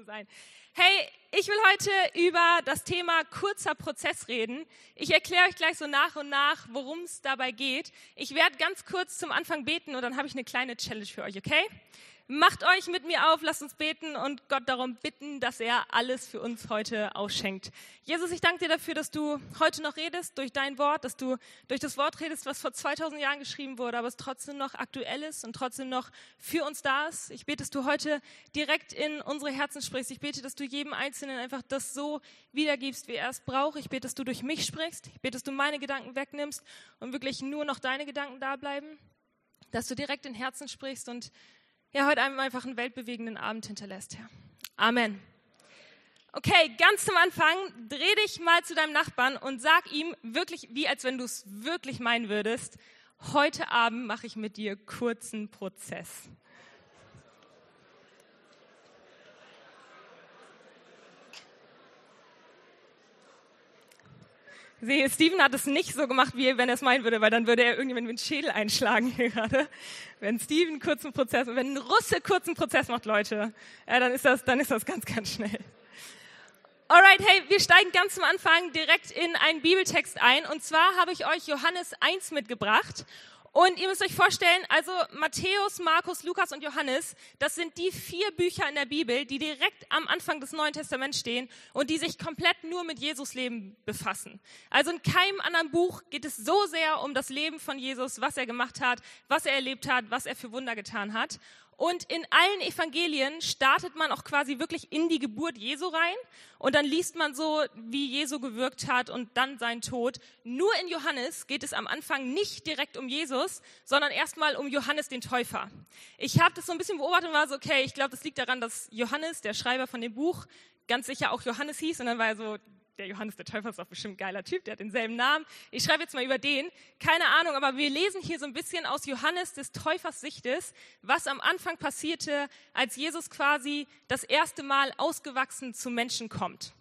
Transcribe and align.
zu 0.00 0.06
sein. 0.06 0.26
Hey, 0.72 1.08
ich 1.38 1.46
will 1.46 1.58
heute 1.72 1.90
über 2.18 2.60
das 2.64 2.84
Thema 2.84 3.22
kurzer 3.24 3.74
Prozess 3.74 4.28
reden. 4.28 4.64
Ich 4.94 5.12
erkläre 5.12 5.46
euch 5.46 5.56
gleich 5.56 5.76
so 5.76 5.86
nach 5.86 6.16
und 6.16 6.30
nach, 6.30 6.66
worum 6.70 7.00
es 7.00 7.20
dabei 7.20 7.50
geht. 7.50 7.92
Ich 8.16 8.34
werde 8.34 8.56
ganz 8.56 8.86
kurz 8.86 9.18
zum 9.18 9.30
Anfang 9.30 9.66
beten 9.66 9.94
und 9.94 10.00
dann 10.00 10.16
habe 10.16 10.26
ich 10.26 10.32
eine 10.32 10.44
kleine 10.44 10.76
Challenge 10.76 11.04
für 11.04 11.22
euch, 11.22 11.36
okay? 11.36 11.68
Macht 12.32 12.62
euch 12.62 12.86
mit 12.86 13.04
mir 13.04 13.32
auf, 13.32 13.42
lasst 13.42 13.60
uns 13.60 13.74
beten 13.74 14.14
und 14.14 14.48
Gott 14.48 14.62
darum 14.68 14.94
bitten, 14.94 15.40
dass 15.40 15.58
er 15.58 15.92
alles 15.92 16.28
für 16.28 16.40
uns 16.40 16.68
heute 16.68 17.16
ausschenkt. 17.16 17.72
Jesus, 18.04 18.30
ich 18.30 18.40
danke 18.40 18.60
dir 18.60 18.68
dafür, 18.68 18.94
dass 18.94 19.10
du 19.10 19.40
heute 19.58 19.82
noch 19.82 19.96
redest 19.96 20.38
durch 20.38 20.52
dein 20.52 20.78
Wort, 20.78 21.02
dass 21.02 21.16
du 21.16 21.38
durch 21.66 21.80
das 21.80 21.96
Wort 21.96 22.20
redest, 22.20 22.46
was 22.46 22.60
vor 22.60 22.72
2000 22.72 23.20
Jahren 23.20 23.40
geschrieben 23.40 23.78
wurde, 23.78 23.98
aber 23.98 24.06
es 24.06 24.16
trotzdem 24.16 24.58
noch 24.58 24.74
aktuell 24.74 25.24
ist 25.24 25.44
und 25.44 25.54
trotzdem 25.54 25.88
noch 25.88 26.08
für 26.38 26.64
uns 26.64 26.82
da 26.82 27.08
ist. 27.08 27.32
Ich 27.32 27.46
bete, 27.46 27.64
dass 27.64 27.70
du 27.70 27.84
heute 27.84 28.20
direkt 28.54 28.92
in 28.92 29.20
unsere 29.22 29.50
Herzen 29.50 29.82
sprichst. 29.82 30.12
Ich 30.12 30.20
bete, 30.20 30.40
dass 30.40 30.54
du 30.54 30.62
jedem 30.62 30.92
Einzelnen 30.92 31.36
einfach 31.36 31.62
das 31.62 31.94
so 31.94 32.20
wiedergibst, 32.52 33.08
wie 33.08 33.16
er 33.16 33.30
es 33.30 33.40
braucht. 33.40 33.76
Ich 33.76 33.88
bete, 33.88 34.02
dass 34.02 34.14
du 34.14 34.22
durch 34.22 34.44
mich 34.44 34.64
sprichst. 34.64 35.08
Ich 35.08 35.20
bete, 35.20 35.32
dass 35.32 35.42
du 35.42 35.50
meine 35.50 35.80
Gedanken 35.80 36.14
wegnimmst 36.14 36.62
und 37.00 37.12
wirklich 37.12 37.42
nur 37.42 37.64
noch 37.64 37.80
deine 37.80 38.06
Gedanken 38.06 38.38
da 38.38 38.54
bleiben. 38.54 39.00
Dass 39.72 39.88
du 39.88 39.96
direkt 39.96 40.26
in 40.26 40.34
Herzen 40.34 40.68
sprichst 40.68 41.08
und 41.08 41.32
ja, 41.92 42.06
heute 42.06 42.22
einfach 42.22 42.64
einen 42.64 42.76
weltbewegenden 42.76 43.36
Abend 43.36 43.66
hinterlässt, 43.66 44.16
Herr. 44.16 44.28
Amen. 44.76 45.20
Okay, 46.32 46.70
ganz 46.78 47.04
zum 47.04 47.16
Anfang, 47.16 47.56
dreh 47.88 48.14
dich 48.24 48.38
mal 48.38 48.62
zu 48.62 48.76
deinem 48.76 48.92
Nachbarn 48.92 49.36
und 49.36 49.60
sag 49.60 49.90
ihm 49.92 50.14
wirklich, 50.22 50.68
wie 50.70 50.86
als 50.86 51.02
wenn 51.02 51.18
du 51.18 51.24
es 51.24 51.44
wirklich 51.46 51.98
meinen 51.98 52.28
würdest, 52.28 52.78
heute 53.32 53.68
Abend 53.72 54.06
mache 54.06 54.26
ich 54.26 54.36
mit 54.36 54.56
dir 54.56 54.76
kurzen 54.76 55.50
Prozess. 55.50 56.28
Sehe, 64.82 65.10
Steven 65.10 65.42
hat 65.42 65.54
es 65.54 65.66
nicht 65.66 65.94
so 65.94 66.08
gemacht, 66.08 66.32
wie 66.36 66.56
wenn 66.56 66.68
er 66.68 66.74
es 66.74 66.80
meinen 66.80 67.04
würde, 67.04 67.20
weil 67.20 67.30
dann 67.30 67.46
würde 67.46 67.62
er 67.62 67.72
irgendjemand 67.72 68.06
mit 68.06 68.18
dem 68.18 68.24
Schädel 68.24 68.50
einschlagen 68.50 69.08
hier 69.08 69.28
gerade. 69.28 69.68
Wenn 70.20 70.40
Steven 70.40 70.80
kurzen 70.80 71.12
Prozess, 71.12 71.46
wenn 71.48 71.74
ein 71.74 71.76
Russe 71.76 72.20
kurzen 72.22 72.54
Prozess 72.54 72.88
macht, 72.88 73.04
Leute, 73.04 73.52
ja, 73.86 74.00
dann 74.00 74.12
ist 74.12 74.24
das, 74.24 74.44
dann 74.44 74.58
ist 74.58 74.70
das 74.70 74.86
ganz, 74.86 75.04
ganz 75.04 75.34
schnell. 75.34 75.58
Alright, 76.88 77.20
hey, 77.20 77.42
wir 77.48 77.60
steigen 77.60 77.92
ganz 77.92 78.14
zum 78.14 78.24
Anfang 78.24 78.72
direkt 78.72 79.12
in 79.12 79.36
einen 79.36 79.60
Bibeltext 79.60 80.20
ein. 80.20 80.44
Und 80.46 80.64
zwar 80.64 80.96
habe 80.96 81.12
ich 81.12 81.24
euch 81.26 81.46
Johannes 81.46 81.92
1 82.00 82.32
mitgebracht. 82.32 83.04
Und 83.52 83.80
ihr 83.80 83.88
müsst 83.88 84.02
euch 84.02 84.14
vorstellen, 84.14 84.64
also 84.68 84.92
Matthäus, 85.12 85.80
Markus, 85.80 86.22
Lukas 86.22 86.52
und 86.52 86.62
Johannes, 86.62 87.16
das 87.40 87.56
sind 87.56 87.76
die 87.78 87.90
vier 87.90 88.30
Bücher 88.36 88.68
in 88.68 88.76
der 88.76 88.86
Bibel, 88.86 89.26
die 89.26 89.38
direkt 89.38 89.86
am 89.88 90.06
Anfang 90.06 90.40
des 90.40 90.52
Neuen 90.52 90.72
Testaments 90.72 91.18
stehen 91.18 91.48
und 91.72 91.90
die 91.90 91.98
sich 91.98 92.16
komplett 92.16 92.62
nur 92.62 92.84
mit 92.84 93.00
Jesus 93.00 93.34
Leben 93.34 93.76
befassen. 93.84 94.38
Also 94.70 94.92
in 94.92 95.02
keinem 95.02 95.40
anderen 95.40 95.72
Buch 95.72 96.02
geht 96.10 96.24
es 96.24 96.36
so 96.36 96.64
sehr 96.66 97.02
um 97.02 97.12
das 97.12 97.28
Leben 97.28 97.58
von 97.58 97.76
Jesus, 97.76 98.20
was 98.20 98.36
er 98.36 98.46
gemacht 98.46 98.80
hat, 98.80 99.00
was 99.26 99.46
er 99.46 99.54
erlebt 99.54 99.88
hat, 99.88 100.04
was 100.10 100.26
er 100.26 100.36
für 100.36 100.52
Wunder 100.52 100.76
getan 100.76 101.12
hat. 101.12 101.40
Und 101.80 102.04
in 102.12 102.26
allen 102.28 102.60
Evangelien 102.60 103.40
startet 103.40 103.96
man 103.96 104.12
auch 104.12 104.22
quasi 104.22 104.58
wirklich 104.58 104.92
in 104.92 105.08
die 105.08 105.18
Geburt 105.18 105.56
Jesu 105.56 105.88
rein. 105.88 106.14
Und 106.58 106.74
dann 106.74 106.84
liest 106.84 107.16
man 107.16 107.34
so, 107.34 107.64
wie 107.74 108.04
Jesu 108.04 108.38
gewirkt 108.38 108.86
hat 108.86 109.08
und 109.08 109.30
dann 109.32 109.56
sein 109.56 109.80
Tod. 109.80 110.18
Nur 110.44 110.70
in 110.82 110.88
Johannes 110.88 111.46
geht 111.46 111.62
es 111.62 111.72
am 111.72 111.86
Anfang 111.86 112.34
nicht 112.34 112.66
direkt 112.66 112.98
um 112.98 113.08
Jesus, 113.08 113.62
sondern 113.86 114.12
erstmal 114.12 114.56
um 114.56 114.68
Johannes 114.68 115.08
den 115.08 115.22
Täufer. 115.22 115.70
Ich 116.18 116.38
habe 116.38 116.54
das 116.54 116.66
so 116.66 116.72
ein 116.72 116.76
bisschen 116.76 116.98
beobachtet 116.98 117.28
und 117.28 117.34
war 117.34 117.48
so, 117.48 117.54
okay, 117.54 117.82
ich 117.82 117.94
glaube, 117.94 118.10
das 118.10 118.24
liegt 118.24 118.36
daran, 118.36 118.60
dass 118.60 118.86
Johannes, 118.90 119.40
der 119.40 119.54
Schreiber 119.54 119.86
von 119.86 120.02
dem 120.02 120.12
Buch, 120.12 120.44
ganz 120.86 121.06
sicher 121.06 121.32
auch 121.32 121.40
Johannes 121.40 121.78
hieß. 121.78 122.00
Und 122.00 122.06
dann 122.06 122.18
war 122.18 122.26
er 122.26 122.36
so, 122.36 122.58
der 123.00 123.08
Johannes 123.08 123.34
der 123.34 123.46
Täufer 123.46 123.70
ist 123.70 123.78
doch 123.78 123.86
bestimmt 123.86 124.14
ein 124.14 124.16
geiler 124.18 124.44
Typ, 124.44 124.62
der 124.64 124.72
hat 124.72 124.80
denselben 124.80 125.16
Namen. 125.16 125.46
Ich 125.70 125.82
schreibe 125.82 126.02
jetzt 126.02 126.12
mal 126.12 126.22
über 126.22 126.38
den. 126.38 126.70
Keine 126.98 127.24
Ahnung, 127.40 127.54
aber 127.54 127.76
wir 127.78 127.88
lesen 127.88 128.20
hier 128.20 128.38
so 128.38 128.44
ein 128.44 128.52
bisschen 128.52 128.84
aus 128.84 129.06
Johannes 129.06 129.54
des 129.54 129.72
Täufers 129.72 130.20
Sichtes, 130.20 130.74
was 131.00 131.26
am 131.26 131.40
Anfang 131.40 131.78
passierte, 131.78 132.48
als 132.74 132.96
Jesus 132.96 133.30
quasi 133.30 133.88
das 134.06 134.22
erste 134.22 134.62
Mal 134.62 134.92
ausgewachsen 134.98 135.72
zum 135.72 135.94
Menschen 135.94 136.28
kommt. 136.28 136.74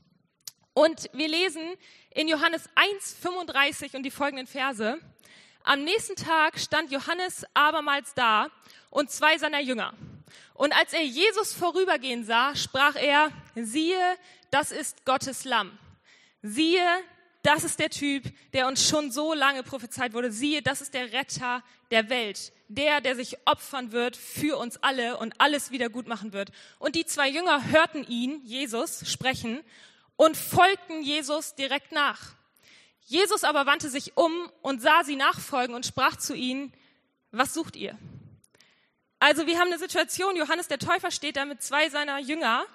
Und 0.74 1.10
wir 1.14 1.30
lesen 1.30 1.64
in 2.12 2.28
Johannes 2.28 2.70
1, 2.76 3.16
35 3.22 3.94
und 3.94 4.04
die 4.04 4.12
folgenden 4.12 4.46
Verse. 4.46 5.00
Am 5.64 5.84
nächsten 5.86 6.18
Tag 6.18 6.60
stand 6.60 6.92
Johannes 6.92 7.46
abermals 7.54 8.14
da 8.14 8.50
und 8.90 9.10
zwei 9.10 9.38
seiner 9.38 9.62
Jünger. 9.62 9.94
Und 10.54 10.74
als 10.74 10.92
er 10.92 11.04
Jesus 11.04 11.54
vorübergehen 11.54 12.26
sah, 12.26 12.56
sprach 12.56 12.96
er, 12.96 13.32
siehe, 13.56 14.18
das 14.52 14.72
ist 14.72 15.06
Gottes 15.06 15.46
Lamm 15.46 15.80
Siehe, 16.42 16.86
das 17.44 17.64
ist 17.64 17.80
der 17.80 17.90
Typ, 17.90 18.24
der 18.54 18.68
uns 18.68 18.88
schon 18.88 19.12
so 19.12 19.34
lange 19.34 19.64
prophezeit 19.64 20.14
wurde. 20.14 20.32
Siehe, 20.32 20.62
das 20.62 20.82
ist 20.82 20.94
der 20.94 21.14
Retter 21.14 21.64
der 21.92 22.10
Welt. 22.10 22.52
Der, 22.68 23.02
der 23.02 23.16
sich 23.16 23.38
opfern 23.46 23.92
wird 23.92 24.16
für 24.16 24.58
uns 24.58 24.78
alle 24.78 25.18
und 25.18 25.40
alles 25.40 25.72
wieder 25.72 25.90
gut 25.90 26.08
machen 26.08 26.34
wird. 26.34 26.52
Und 26.78 26.96
die 26.96 27.06
zwei 27.06 27.30
Jünger 27.30 27.72
hörten 27.72 28.04
ihn, 28.06 28.42
Jesus, 28.44 29.10
sprechen 29.10 29.62
und 30.18 30.38
folgten 30.38 31.02
Jesus 31.02 31.56
direkt 31.56 31.92
nach. 31.92 32.36
Jesus 33.06 33.44
aber 33.44 33.66
wandte 33.66 33.90
sich 33.90 34.18
um 34.18 34.32
und 34.62 34.82
sah 34.82 35.04
sie 35.04 35.16
nachfolgen 35.16 35.74
und 35.74 35.86
sprach 35.86 36.18
zu 36.18 36.36
ihnen, 36.36 36.72
was 37.32 37.54
sucht 37.54 37.76
ihr? 37.76 37.98
Also 39.20 39.48
wir 39.48 39.60
haben 39.60 39.68
eine 39.68 39.80
Situation, 39.80 40.36
Johannes 40.36 40.68
der 40.68 40.80
Täufer 40.80 41.10
steht 41.10 41.38
da 41.38 41.46
mit 41.46 41.64
zwei 41.64 41.90
seiner 41.90 42.20
Jünger 42.20 42.66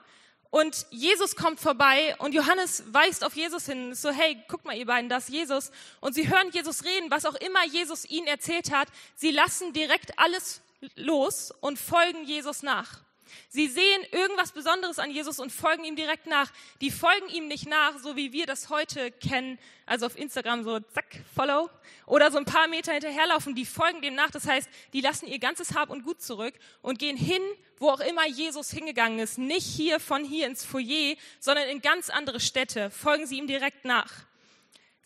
und 0.54 0.86
Jesus 0.90 1.34
kommt 1.34 1.58
vorbei 1.58 2.14
und 2.18 2.32
Johannes 2.32 2.84
weist 2.92 3.24
auf 3.24 3.34
Jesus 3.34 3.66
hin. 3.66 3.92
So, 3.96 4.12
hey, 4.12 4.40
guckt 4.46 4.64
mal 4.64 4.76
ihr 4.76 4.86
beiden, 4.86 5.10
das 5.10 5.24
ist 5.24 5.34
Jesus. 5.34 5.72
Und 6.00 6.14
sie 6.14 6.28
hören 6.28 6.48
Jesus 6.52 6.84
reden, 6.84 7.10
was 7.10 7.26
auch 7.26 7.34
immer 7.34 7.66
Jesus 7.66 8.04
ihnen 8.04 8.28
erzählt 8.28 8.70
hat. 8.70 8.86
Sie 9.16 9.32
lassen 9.32 9.72
direkt 9.72 10.16
alles 10.16 10.60
los 10.94 11.52
und 11.60 11.76
folgen 11.76 12.22
Jesus 12.24 12.62
nach. 12.62 13.00
Sie 13.48 13.68
sehen 13.68 14.02
irgendwas 14.12 14.52
Besonderes 14.52 14.98
an 14.98 15.10
Jesus 15.10 15.38
und 15.38 15.50
folgen 15.50 15.84
ihm 15.84 15.96
direkt 15.96 16.26
nach. 16.26 16.50
Die 16.80 16.90
folgen 16.90 17.28
ihm 17.28 17.48
nicht 17.48 17.68
nach, 17.68 17.98
so 17.98 18.16
wie 18.16 18.32
wir 18.32 18.46
das 18.46 18.68
heute 18.68 19.10
kennen, 19.10 19.58
also 19.86 20.06
auf 20.06 20.16
Instagram 20.18 20.64
so 20.64 20.80
zack, 20.80 21.22
follow, 21.34 21.70
oder 22.06 22.30
so 22.30 22.38
ein 22.38 22.44
paar 22.44 22.68
Meter 22.68 22.92
hinterherlaufen. 22.92 23.54
Die 23.54 23.66
folgen 23.66 24.02
dem 24.02 24.14
nach. 24.14 24.30
Das 24.30 24.46
heißt, 24.46 24.68
die 24.92 25.00
lassen 25.00 25.26
ihr 25.26 25.38
ganzes 25.38 25.74
Hab 25.74 25.90
und 25.90 26.04
Gut 26.04 26.22
zurück 26.22 26.54
und 26.82 26.98
gehen 26.98 27.16
hin, 27.16 27.42
wo 27.78 27.90
auch 27.90 28.00
immer 28.00 28.26
Jesus 28.26 28.70
hingegangen 28.70 29.18
ist. 29.18 29.38
Nicht 29.38 29.66
hier 29.66 30.00
von 30.00 30.24
hier 30.24 30.46
ins 30.46 30.64
Foyer, 30.64 31.16
sondern 31.40 31.68
in 31.68 31.82
ganz 31.82 32.10
andere 32.10 32.40
Städte. 32.40 32.90
Folgen 32.90 33.26
sie 33.26 33.38
ihm 33.38 33.46
direkt 33.46 33.84
nach. 33.84 34.10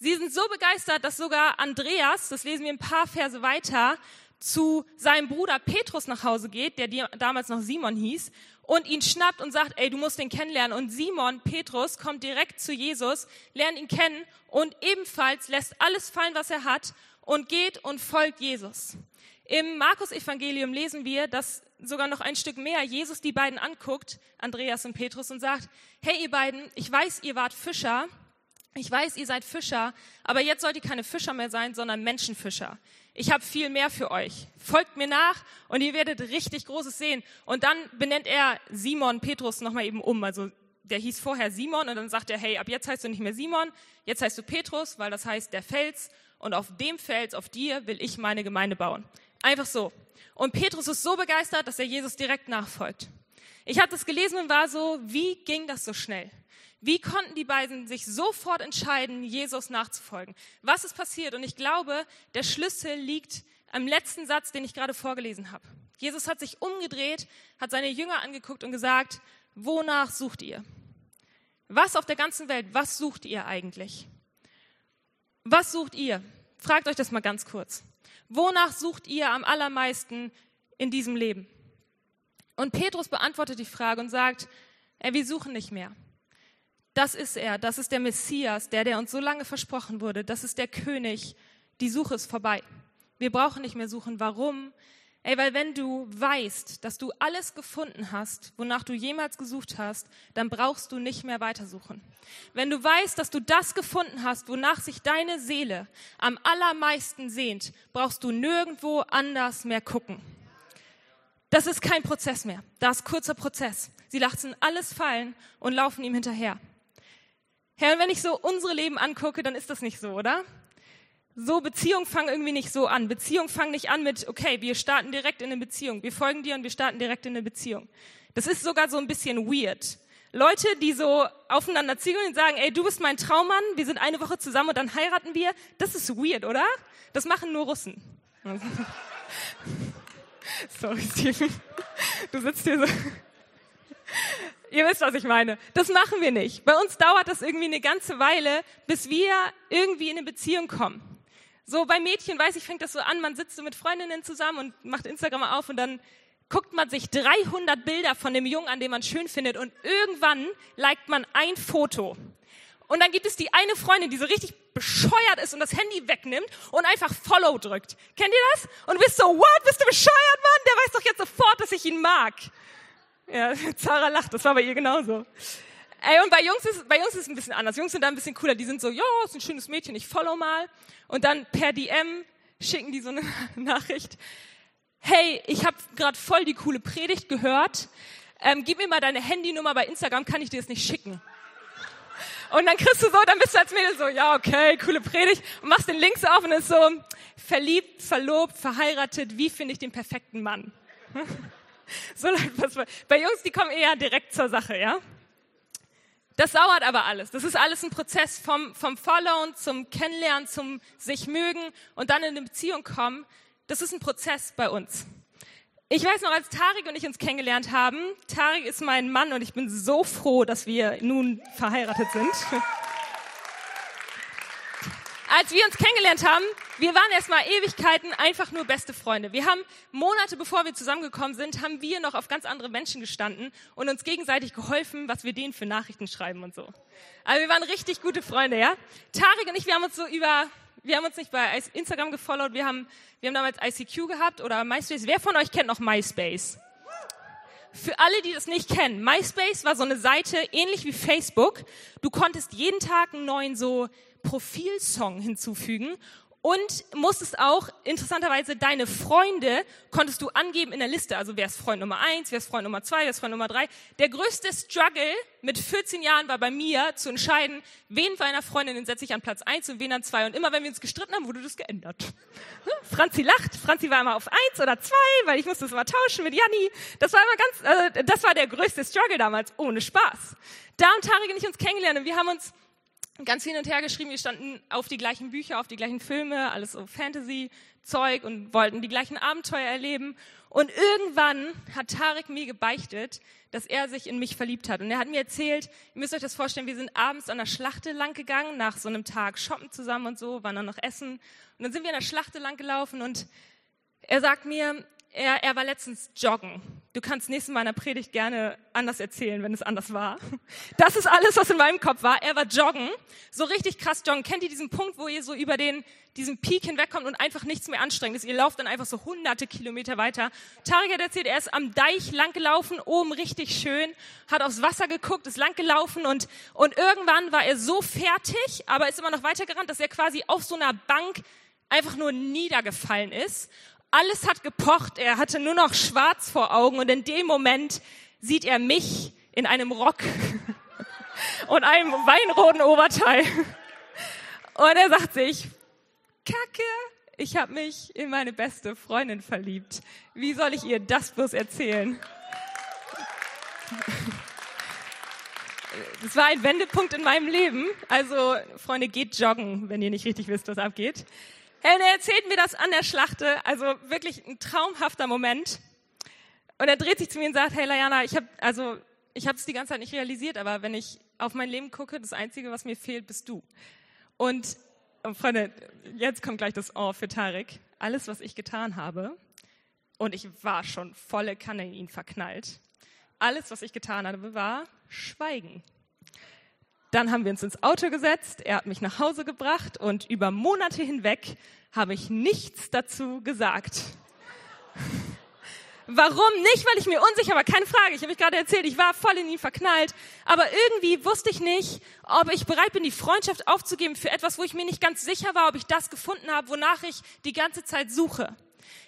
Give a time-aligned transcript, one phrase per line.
[0.00, 3.98] Sie sind so begeistert, dass sogar Andreas, das lesen wir ein paar Verse weiter,
[4.38, 6.88] zu seinem Bruder Petrus nach Hause geht, der
[7.18, 8.30] damals noch Simon hieß,
[8.62, 10.76] und ihn schnappt und sagt, ey, du musst den kennenlernen.
[10.76, 16.34] Und Simon, Petrus, kommt direkt zu Jesus, lernt ihn kennen und ebenfalls lässt alles fallen,
[16.34, 18.98] was er hat und geht und folgt Jesus.
[19.46, 24.84] Im Markus-Evangelium lesen wir, dass sogar noch ein Stück mehr Jesus die beiden anguckt, Andreas
[24.84, 25.70] und Petrus, und sagt,
[26.02, 28.06] hey ihr beiden, ich weiß, ihr wart Fischer,
[28.74, 29.94] ich weiß, ihr seid Fischer,
[30.24, 32.78] aber jetzt sollt ihr keine Fischer mehr sein, sondern Menschenfischer
[33.18, 34.46] ich habe viel mehr für euch.
[34.56, 37.24] Folgt mir nach und ihr werdet richtig Großes sehen.
[37.44, 40.22] Und dann benennt er Simon Petrus nochmal eben um.
[40.22, 40.50] Also
[40.84, 43.34] der hieß vorher Simon und dann sagt er, hey, ab jetzt heißt du nicht mehr
[43.34, 43.70] Simon,
[44.06, 47.86] jetzt heißt du Petrus, weil das heißt der Fels und auf dem Fels, auf dir
[47.86, 49.04] will ich meine Gemeinde bauen.
[49.42, 49.92] Einfach so.
[50.34, 53.08] Und Petrus ist so begeistert, dass er Jesus direkt nachfolgt.
[53.64, 56.30] Ich habe das gelesen und war so, wie ging das so schnell?
[56.80, 60.34] Wie konnten die beiden sich sofort entscheiden, Jesus nachzufolgen?
[60.62, 61.34] Was ist passiert?
[61.34, 63.42] Und ich glaube, der Schlüssel liegt
[63.72, 65.64] am letzten Satz, den ich gerade vorgelesen habe.
[65.98, 67.26] Jesus hat sich umgedreht,
[67.60, 69.20] hat seine Jünger angeguckt und gesagt,
[69.56, 70.64] wonach sucht ihr?
[71.66, 74.06] Was auf der ganzen Welt, was sucht ihr eigentlich?
[75.44, 76.22] Was sucht ihr?
[76.56, 77.82] Fragt euch das mal ganz kurz.
[78.28, 80.30] Wonach sucht ihr am allermeisten
[80.76, 81.48] in diesem Leben?
[82.54, 84.48] Und Petrus beantwortet die Frage und sagt,
[85.00, 85.92] Ey, wir suchen nicht mehr.
[86.98, 90.24] Das ist er, das ist der Messias, der, der uns so lange versprochen wurde.
[90.24, 91.36] Das ist der König.
[91.78, 92.60] Die Suche ist vorbei.
[93.18, 94.18] Wir brauchen nicht mehr suchen.
[94.18, 94.72] Warum?
[95.22, 100.08] Ey, weil wenn du weißt, dass du alles gefunden hast, wonach du jemals gesucht hast,
[100.34, 102.02] dann brauchst du nicht mehr weitersuchen.
[102.52, 105.86] Wenn du weißt, dass du das gefunden hast, wonach sich deine Seele
[106.18, 110.20] am allermeisten sehnt, brauchst du nirgendwo anders mehr gucken.
[111.50, 112.64] Das ist kein Prozess mehr.
[112.80, 113.88] Das ist kurzer Prozess.
[114.08, 116.58] Sie lassen alles fallen und laufen ihm hinterher.
[117.78, 120.44] Herr, wenn ich so unsere Leben angucke, dann ist das nicht so, oder?
[121.40, 123.06] so Beziehungen fangen irgendwie nicht so an.
[123.06, 126.02] Beziehungen fangen nicht an mit, okay, wir starten direkt in eine Beziehung.
[126.02, 127.88] Wir folgen dir und wir starten direkt in eine Beziehung.
[128.34, 129.98] Das ist sogar so ein bisschen weird.
[130.32, 134.20] Leute, die so aufeinander zielen und sagen, ey, du bist mein Traummann, wir sind eine
[134.20, 136.64] Woche zusammen und dann heiraten wir, das ist weird, oder?
[137.12, 138.02] Das machen nur Russen.
[140.80, 141.48] Sorry, Steven.
[142.32, 142.92] Du sitzt hier so.
[144.70, 145.58] Ihr wisst, was ich meine.
[145.74, 146.64] Das machen wir nicht.
[146.64, 149.32] Bei uns dauert das irgendwie eine ganze Weile, bis wir
[149.70, 151.02] irgendwie in eine Beziehung kommen.
[151.64, 154.58] So bei Mädchen, weiß ich, fängt das so an, man sitzt so mit Freundinnen zusammen
[154.58, 156.00] und macht Instagram auf und dann
[156.48, 160.46] guckt man sich 300 Bilder von dem Jungen an, den man schön findet und irgendwann
[160.76, 162.16] liked man ein Foto.
[162.86, 166.08] Und dann gibt es die eine Freundin, die so richtig bescheuert ist und das Handy
[166.08, 167.96] wegnimmt und einfach Follow drückt.
[168.16, 168.68] Kennt ihr das?
[168.86, 170.64] Und bist so, what, bist du bescheuert, Mann?
[170.66, 172.34] Der weiß doch jetzt sofort, dass ich ihn mag.
[173.32, 175.24] Ja, Zara lacht, das war bei ihr genauso.
[176.00, 177.76] Ey, und bei Jungs ist, bei Jungs ist es ein bisschen anders.
[177.76, 178.54] Jungs sind da ein bisschen cooler.
[178.54, 180.68] Die sind so, ja, ist ein schönes Mädchen, ich follow mal.
[181.08, 182.24] Und dann per DM
[182.60, 183.22] schicken die so eine
[183.56, 184.16] Nachricht.
[185.00, 187.88] Hey, ich habe gerade voll die coole Predigt gehört.
[188.40, 191.20] Ähm, gib mir mal deine Handynummer bei Instagram, kann ich dir das nicht schicken?
[192.50, 195.42] Und dann kriegst du so, dann bist du als Mädel so, ja, okay, coole Predigt.
[195.60, 196.76] Und machst den Links auf und ist so,
[197.36, 200.72] verliebt, verlobt, verheiratet, wie finde ich den perfekten Mann?
[202.16, 204.98] so was bei Jungs, die kommen eher direkt zur Sache, ja?
[206.36, 207.32] Das dauert aber alles.
[207.32, 211.60] Das ist alles ein Prozess vom, vom Followen zum Kennenlernen, zum sich mögen
[211.96, 213.26] und dann in eine Beziehung kommen.
[213.66, 215.04] Das ist ein Prozess bei uns.
[215.88, 217.98] Ich weiß noch, als Tarik und ich uns kennengelernt haben,
[218.28, 222.62] Tarik ist mein Mann und ich bin so froh, dass wir nun verheiratet sind.
[225.36, 226.44] als wir uns kennengelernt haben,
[226.78, 229.32] wir waren erstmal Ewigkeiten einfach nur beste Freunde.
[229.32, 229.60] Wir haben
[229.92, 234.04] Monate bevor wir zusammengekommen sind, haben wir noch auf ganz andere Menschen gestanden und uns
[234.04, 236.66] gegenseitig geholfen, was wir denen für Nachrichten schreiben und so.
[237.24, 238.74] Also wir waren richtig gute Freunde, ja.
[239.12, 240.46] Tarik und ich, wir haben uns so über,
[240.82, 242.88] wir haben uns nicht bei Instagram gefollowt, wir haben,
[243.20, 245.06] wir haben damals ICQ gehabt oder MySpace.
[245.06, 246.58] Wer von euch kennt noch MySpace?
[247.72, 251.64] Für alle, die das nicht kennen, MySpace war so eine Seite ähnlich wie Facebook.
[252.00, 253.88] Du konntest jeden Tag einen neuen so
[254.28, 255.96] Profilsong hinzufügen
[256.40, 261.16] und musstest auch, interessanterweise, deine Freunde konntest du angeben in der Liste.
[261.16, 263.48] Also wer ist Freund Nummer eins, wer ist Freund Nummer zwei, wer ist Freund Nummer
[263.48, 263.68] drei.
[263.98, 269.04] Der größte Struggle mit 14 Jahren war bei mir zu entscheiden, wen meiner Freundinnen setze
[269.04, 270.26] ich an Platz eins und wen an zwei.
[270.26, 272.04] Und immer wenn wir uns gestritten haben, wurde das geändert.
[272.82, 273.56] Franzi lacht.
[273.56, 276.70] Franzi war immer auf eins oder zwei, weil ich musste es immer tauschen mit Janni.
[276.98, 280.36] Das war immer ganz, also das war der größte Struggle damals, ohne Spaß.
[280.76, 282.52] Da haben Tarek und ich uns kennengelernt und wir haben uns
[283.24, 284.10] ganz hin und her geschrieben.
[284.10, 288.80] Wir standen auf die gleichen Bücher, auf die gleichen Filme, alles so Fantasy-Zeug und wollten
[288.80, 290.16] die gleichen Abenteuer erleben.
[290.48, 293.20] Und irgendwann hat Tarek mir gebeichtet,
[293.50, 294.80] dass er sich in mich verliebt hat.
[294.80, 297.46] Und er hat mir erzählt, ihr müsst euch das vorstellen, wir sind abends an der
[297.46, 301.12] Schlachte lang gegangen, nach so einem Tag shoppen zusammen und so, waren dann noch essen.
[301.58, 303.26] Und dann sind wir an der Schlachte lang gelaufen und
[304.02, 306.60] er sagt mir, er, er war letztens joggen.
[306.92, 310.18] Du kannst in der Predigt gerne anders erzählen, wenn es anders war.
[310.76, 312.22] Das ist alles, was in meinem Kopf war.
[312.22, 312.88] Er war joggen,
[313.30, 314.22] so richtig krass joggen.
[314.22, 315.84] Kennt ihr diesen Punkt, wo ihr so über den,
[316.16, 318.24] diesen Peak hinwegkommt und einfach nichts mehr anstrengend ist?
[318.24, 320.30] Ihr lauft dann einfach so hunderte Kilometer weiter.
[320.64, 323.90] Tarek hat erzählt, er ist am Deich lang gelaufen, oben richtig schön,
[324.30, 328.88] hat aufs Wasser geguckt, ist lang gelaufen und, und irgendwann war er so fertig, aber
[328.88, 331.22] ist immer noch weitergerannt, dass er quasi auf so einer Bank
[331.68, 333.50] einfach nur niedergefallen ist
[333.90, 337.80] alles hat gepocht, er hatte nur noch schwarz vor Augen und in dem Moment
[338.20, 339.98] sieht er mich in einem Rock
[341.48, 343.24] und einem weinroten Oberteil.
[344.54, 345.48] Und er sagt sich,
[346.24, 346.62] Kacke,
[347.16, 349.80] ich habe mich in meine beste Freundin verliebt.
[350.14, 351.98] Wie soll ich ihr das bloß erzählen?
[356.02, 357.66] Das war ein Wendepunkt in meinem Leben.
[357.88, 361.06] Also, Freunde, geht joggen, wenn ihr nicht richtig wisst, was abgeht.
[361.70, 365.60] Er erzählt mir das an der Schlachte, also wirklich ein traumhafter Moment.
[366.56, 368.78] Und er dreht sich zu mir und sagt, hey Layana, ich habe also
[369.12, 372.14] ich es die ganze Zeit nicht realisiert, aber wenn ich auf mein Leben gucke, das
[372.14, 373.42] Einzige, was mir fehlt, bist du.
[374.16, 374.56] Und,
[375.02, 375.52] und Freunde,
[375.98, 377.58] jetzt kommt gleich das Ohr für Tarek.
[377.78, 379.14] Alles, was ich getan habe,
[379.98, 382.60] und ich war schon volle Kanne in ihn verknallt.
[383.18, 385.62] Alles, was ich getan habe, war, Schweigen.
[386.90, 390.30] Dann haben wir uns ins Auto gesetzt, er hat mich nach Hause gebracht und über
[390.30, 391.36] Monate hinweg
[391.72, 393.82] habe ich nichts dazu gesagt.
[395.90, 396.66] Warum nicht?
[396.66, 397.94] Weil ich mir unsicher war, keine Frage.
[397.94, 399.94] Ich habe euch gerade erzählt, ich war voll in ihn verknallt.
[400.26, 404.42] Aber irgendwie wusste ich nicht, ob ich bereit bin, die Freundschaft aufzugeben für etwas, wo
[404.42, 407.64] ich mir nicht ganz sicher war, ob ich das gefunden habe, wonach ich die ganze
[407.64, 408.36] Zeit suche.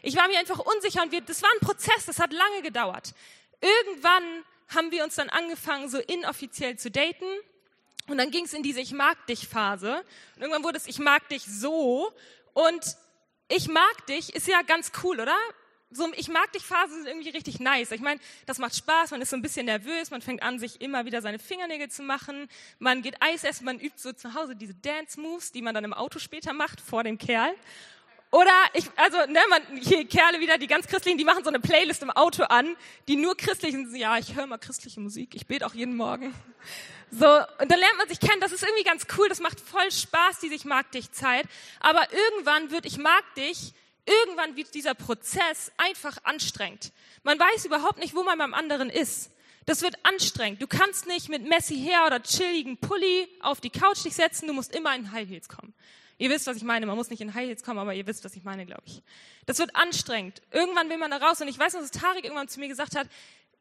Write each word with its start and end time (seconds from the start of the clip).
Ich 0.02 0.14
war 0.14 0.28
mir 0.28 0.38
einfach 0.38 0.59
unsicher 0.59 1.02
und 1.02 1.11
wir, 1.11 1.23
das 1.23 1.42
war 1.42 1.50
ein 1.54 1.66
Prozess, 1.66 2.04
das 2.04 2.19
hat 2.19 2.35
lange 2.35 2.61
gedauert. 2.62 3.14
Irgendwann 3.62 4.45
haben 4.69 4.90
wir 4.90 5.02
uns 5.02 5.14
dann 5.14 5.30
angefangen, 5.30 5.88
so 5.88 5.99
inoffiziell 5.99 6.78
zu 6.78 6.90
daten. 6.90 7.25
Und 8.06 8.18
dann 8.18 8.30
ging 8.30 8.44
es 8.44 8.52
in 8.52 8.62
diese 8.62 8.80
Ich 8.80 8.92
mag 8.92 9.26
dich 9.26 9.49
Phase. 9.49 10.04
Und 10.37 10.42
irgendwann 10.42 10.64
wurde 10.64 10.78
es 10.78 10.87
Ich 10.87 10.99
mag 10.99 11.28
dich 11.28 11.44
so. 11.44 12.12
Und 12.52 12.97
ich 13.49 13.68
mag 13.68 14.06
dich 14.06 14.35
ist 14.35 14.49
ja 14.49 14.62
ganz 14.62 14.92
cool, 15.02 15.20
oder? 15.20 15.37
so 15.90 16.09
ich 16.14 16.28
mag 16.28 16.52
dich 16.52 16.62
Phasen 16.62 17.02
sind 17.02 17.06
irgendwie 17.06 17.30
richtig 17.30 17.59
nice. 17.61 17.90
Ich 17.90 18.00
meine, 18.00 18.20
das 18.47 18.59
macht 18.59 18.76
Spaß, 18.76 19.11
man 19.11 19.20
ist 19.20 19.30
so 19.30 19.37
ein 19.37 19.42
bisschen 19.42 19.66
nervös, 19.66 20.11
man 20.11 20.23
fängt 20.23 20.42
an, 20.42 20.59
sich 20.59 20.80
immer 20.80 21.04
wieder 21.04 21.20
seine 21.20 21.38
Fingernägel 21.38 21.90
zu 21.90 22.02
machen, 22.02 22.49
man 22.78 23.02
geht 23.02 23.20
Eis 23.20 23.44
essen, 23.44 23.64
man 23.64 23.80
übt 23.80 23.99
so 23.99 24.12
zu 24.12 24.35
Hause 24.35 24.54
diese 24.54 24.75
Dance 24.75 25.20
Moves, 25.20 25.52
die 25.52 25.62
man 25.62 25.75
dann 25.75 25.85
im 25.85 25.92
Auto 25.92 26.18
später 26.18 26.52
macht 26.52 26.80
vor 26.80 27.02
dem 27.02 27.18
Kerl. 27.18 27.52
Oder 28.30 28.52
ich, 28.75 28.87
also, 28.96 29.18
ne, 29.26 29.40
man, 29.49 29.62
hier 29.80 30.06
Kerle 30.06 30.40
wieder, 30.40 30.56
die 30.56 30.68
ganz 30.68 30.87
christlichen, 30.87 31.18
die 31.18 31.25
machen 31.25 31.42
so 31.42 31.50
eine 31.50 31.58
Playlist 31.58 32.02
im 32.02 32.10
Auto 32.10 32.44
an, 32.44 32.76
die 33.08 33.16
nur 33.16 33.37
christlich 33.37 33.72
sind. 33.72 33.94
Ja, 33.96 34.18
ich 34.18 34.37
höre 34.37 34.46
mal 34.46 34.58
christliche 34.58 35.00
Musik, 35.00 35.34
ich 35.34 35.46
bete 35.46 35.66
auch 35.66 35.75
jeden 35.75 35.96
Morgen. 35.96 36.32
So, 37.10 37.26
und 37.26 37.70
dann 37.70 37.78
lernt 37.78 37.96
man 37.99 38.08
sich 38.08 38.20
kennen, 38.20 38.40
das 38.40 38.52
ist 38.52 38.62
irgendwie 38.62 38.84
ganz 38.84 39.06
cool, 39.18 39.28
das 39.28 39.40
macht 39.40 39.58
voll 39.58 39.90
Spaß, 39.90 40.38
diese 40.40 40.54
Ich 40.54 40.64
mag 40.64 40.92
dich 40.92 41.10
Zeit. 41.10 41.46
Aber 41.80 42.06
irgendwann 42.12 42.70
wird 42.70 42.87
Ich 42.87 42.99
mag 42.99 43.25
dich 43.34 43.75
Irgendwann 44.06 44.56
wird 44.56 44.75
dieser 44.75 44.94
Prozess 44.94 45.70
einfach 45.76 46.16
anstrengend. 46.25 46.92
Man 47.22 47.38
weiß 47.38 47.64
überhaupt 47.64 47.99
nicht, 47.99 48.14
wo 48.14 48.22
man 48.22 48.38
beim 48.38 48.54
anderen 48.54 48.90
ist. 48.90 49.30
Das 49.66 49.82
wird 49.82 49.94
anstrengend. 50.04 50.60
Du 50.60 50.66
kannst 50.66 51.06
nicht 51.06 51.28
mit 51.28 51.46
Messi 51.46 51.76
her 51.76 52.06
oder 52.06 52.22
chilligen 52.22 52.78
Pulli 52.78 53.28
auf 53.40 53.60
die 53.60 53.70
Couch 53.70 54.04
dich 54.04 54.14
setzen. 54.14 54.49
Du 54.49 54.52
musst 54.52 54.75
immer 54.75 54.94
in 54.96 55.12
High 55.12 55.28
Heels 55.28 55.49
kommen. 55.49 55.75
Ihr 56.20 56.28
wisst, 56.28 56.46
was 56.46 56.58
ich 56.58 56.64
meine. 56.64 56.84
Man 56.84 56.96
muss 56.96 57.08
nicht 57.08 57.22
in 57.22 57.32
High 57.32 57.46
Heels 57.48 57.62
kommen, 57.62 57.78
aber 57.78 57.94
ihr 57.94 58.06
wisst, 58.06 58.26
was 58.26 58.36
ich 58.36 58.44
meine, 58.44 58.66
glaube 58.66 58.82
ich. 58.84 59.02
Das 59.46 59.58
wird 59.58 59.74
anstrengend. 59.74 60.42
Irgendwann 60.50 60.90
will 60.90 60.98
man 60.98 61.10
da 61.10 61.16
raus. 61.16 61.40
Und 61.40 61.48
ich 61.48 61.58
weiß 61.58 61.72
noch, 61.72 61.80
dass 61.80 61.92
Tarik 61.92 62.24
irgendwann 62.24 62.46
zu 62.46 62.60
mir 62.60 62.68
gesagt 62.68 62.94
hat, 62.94 63.08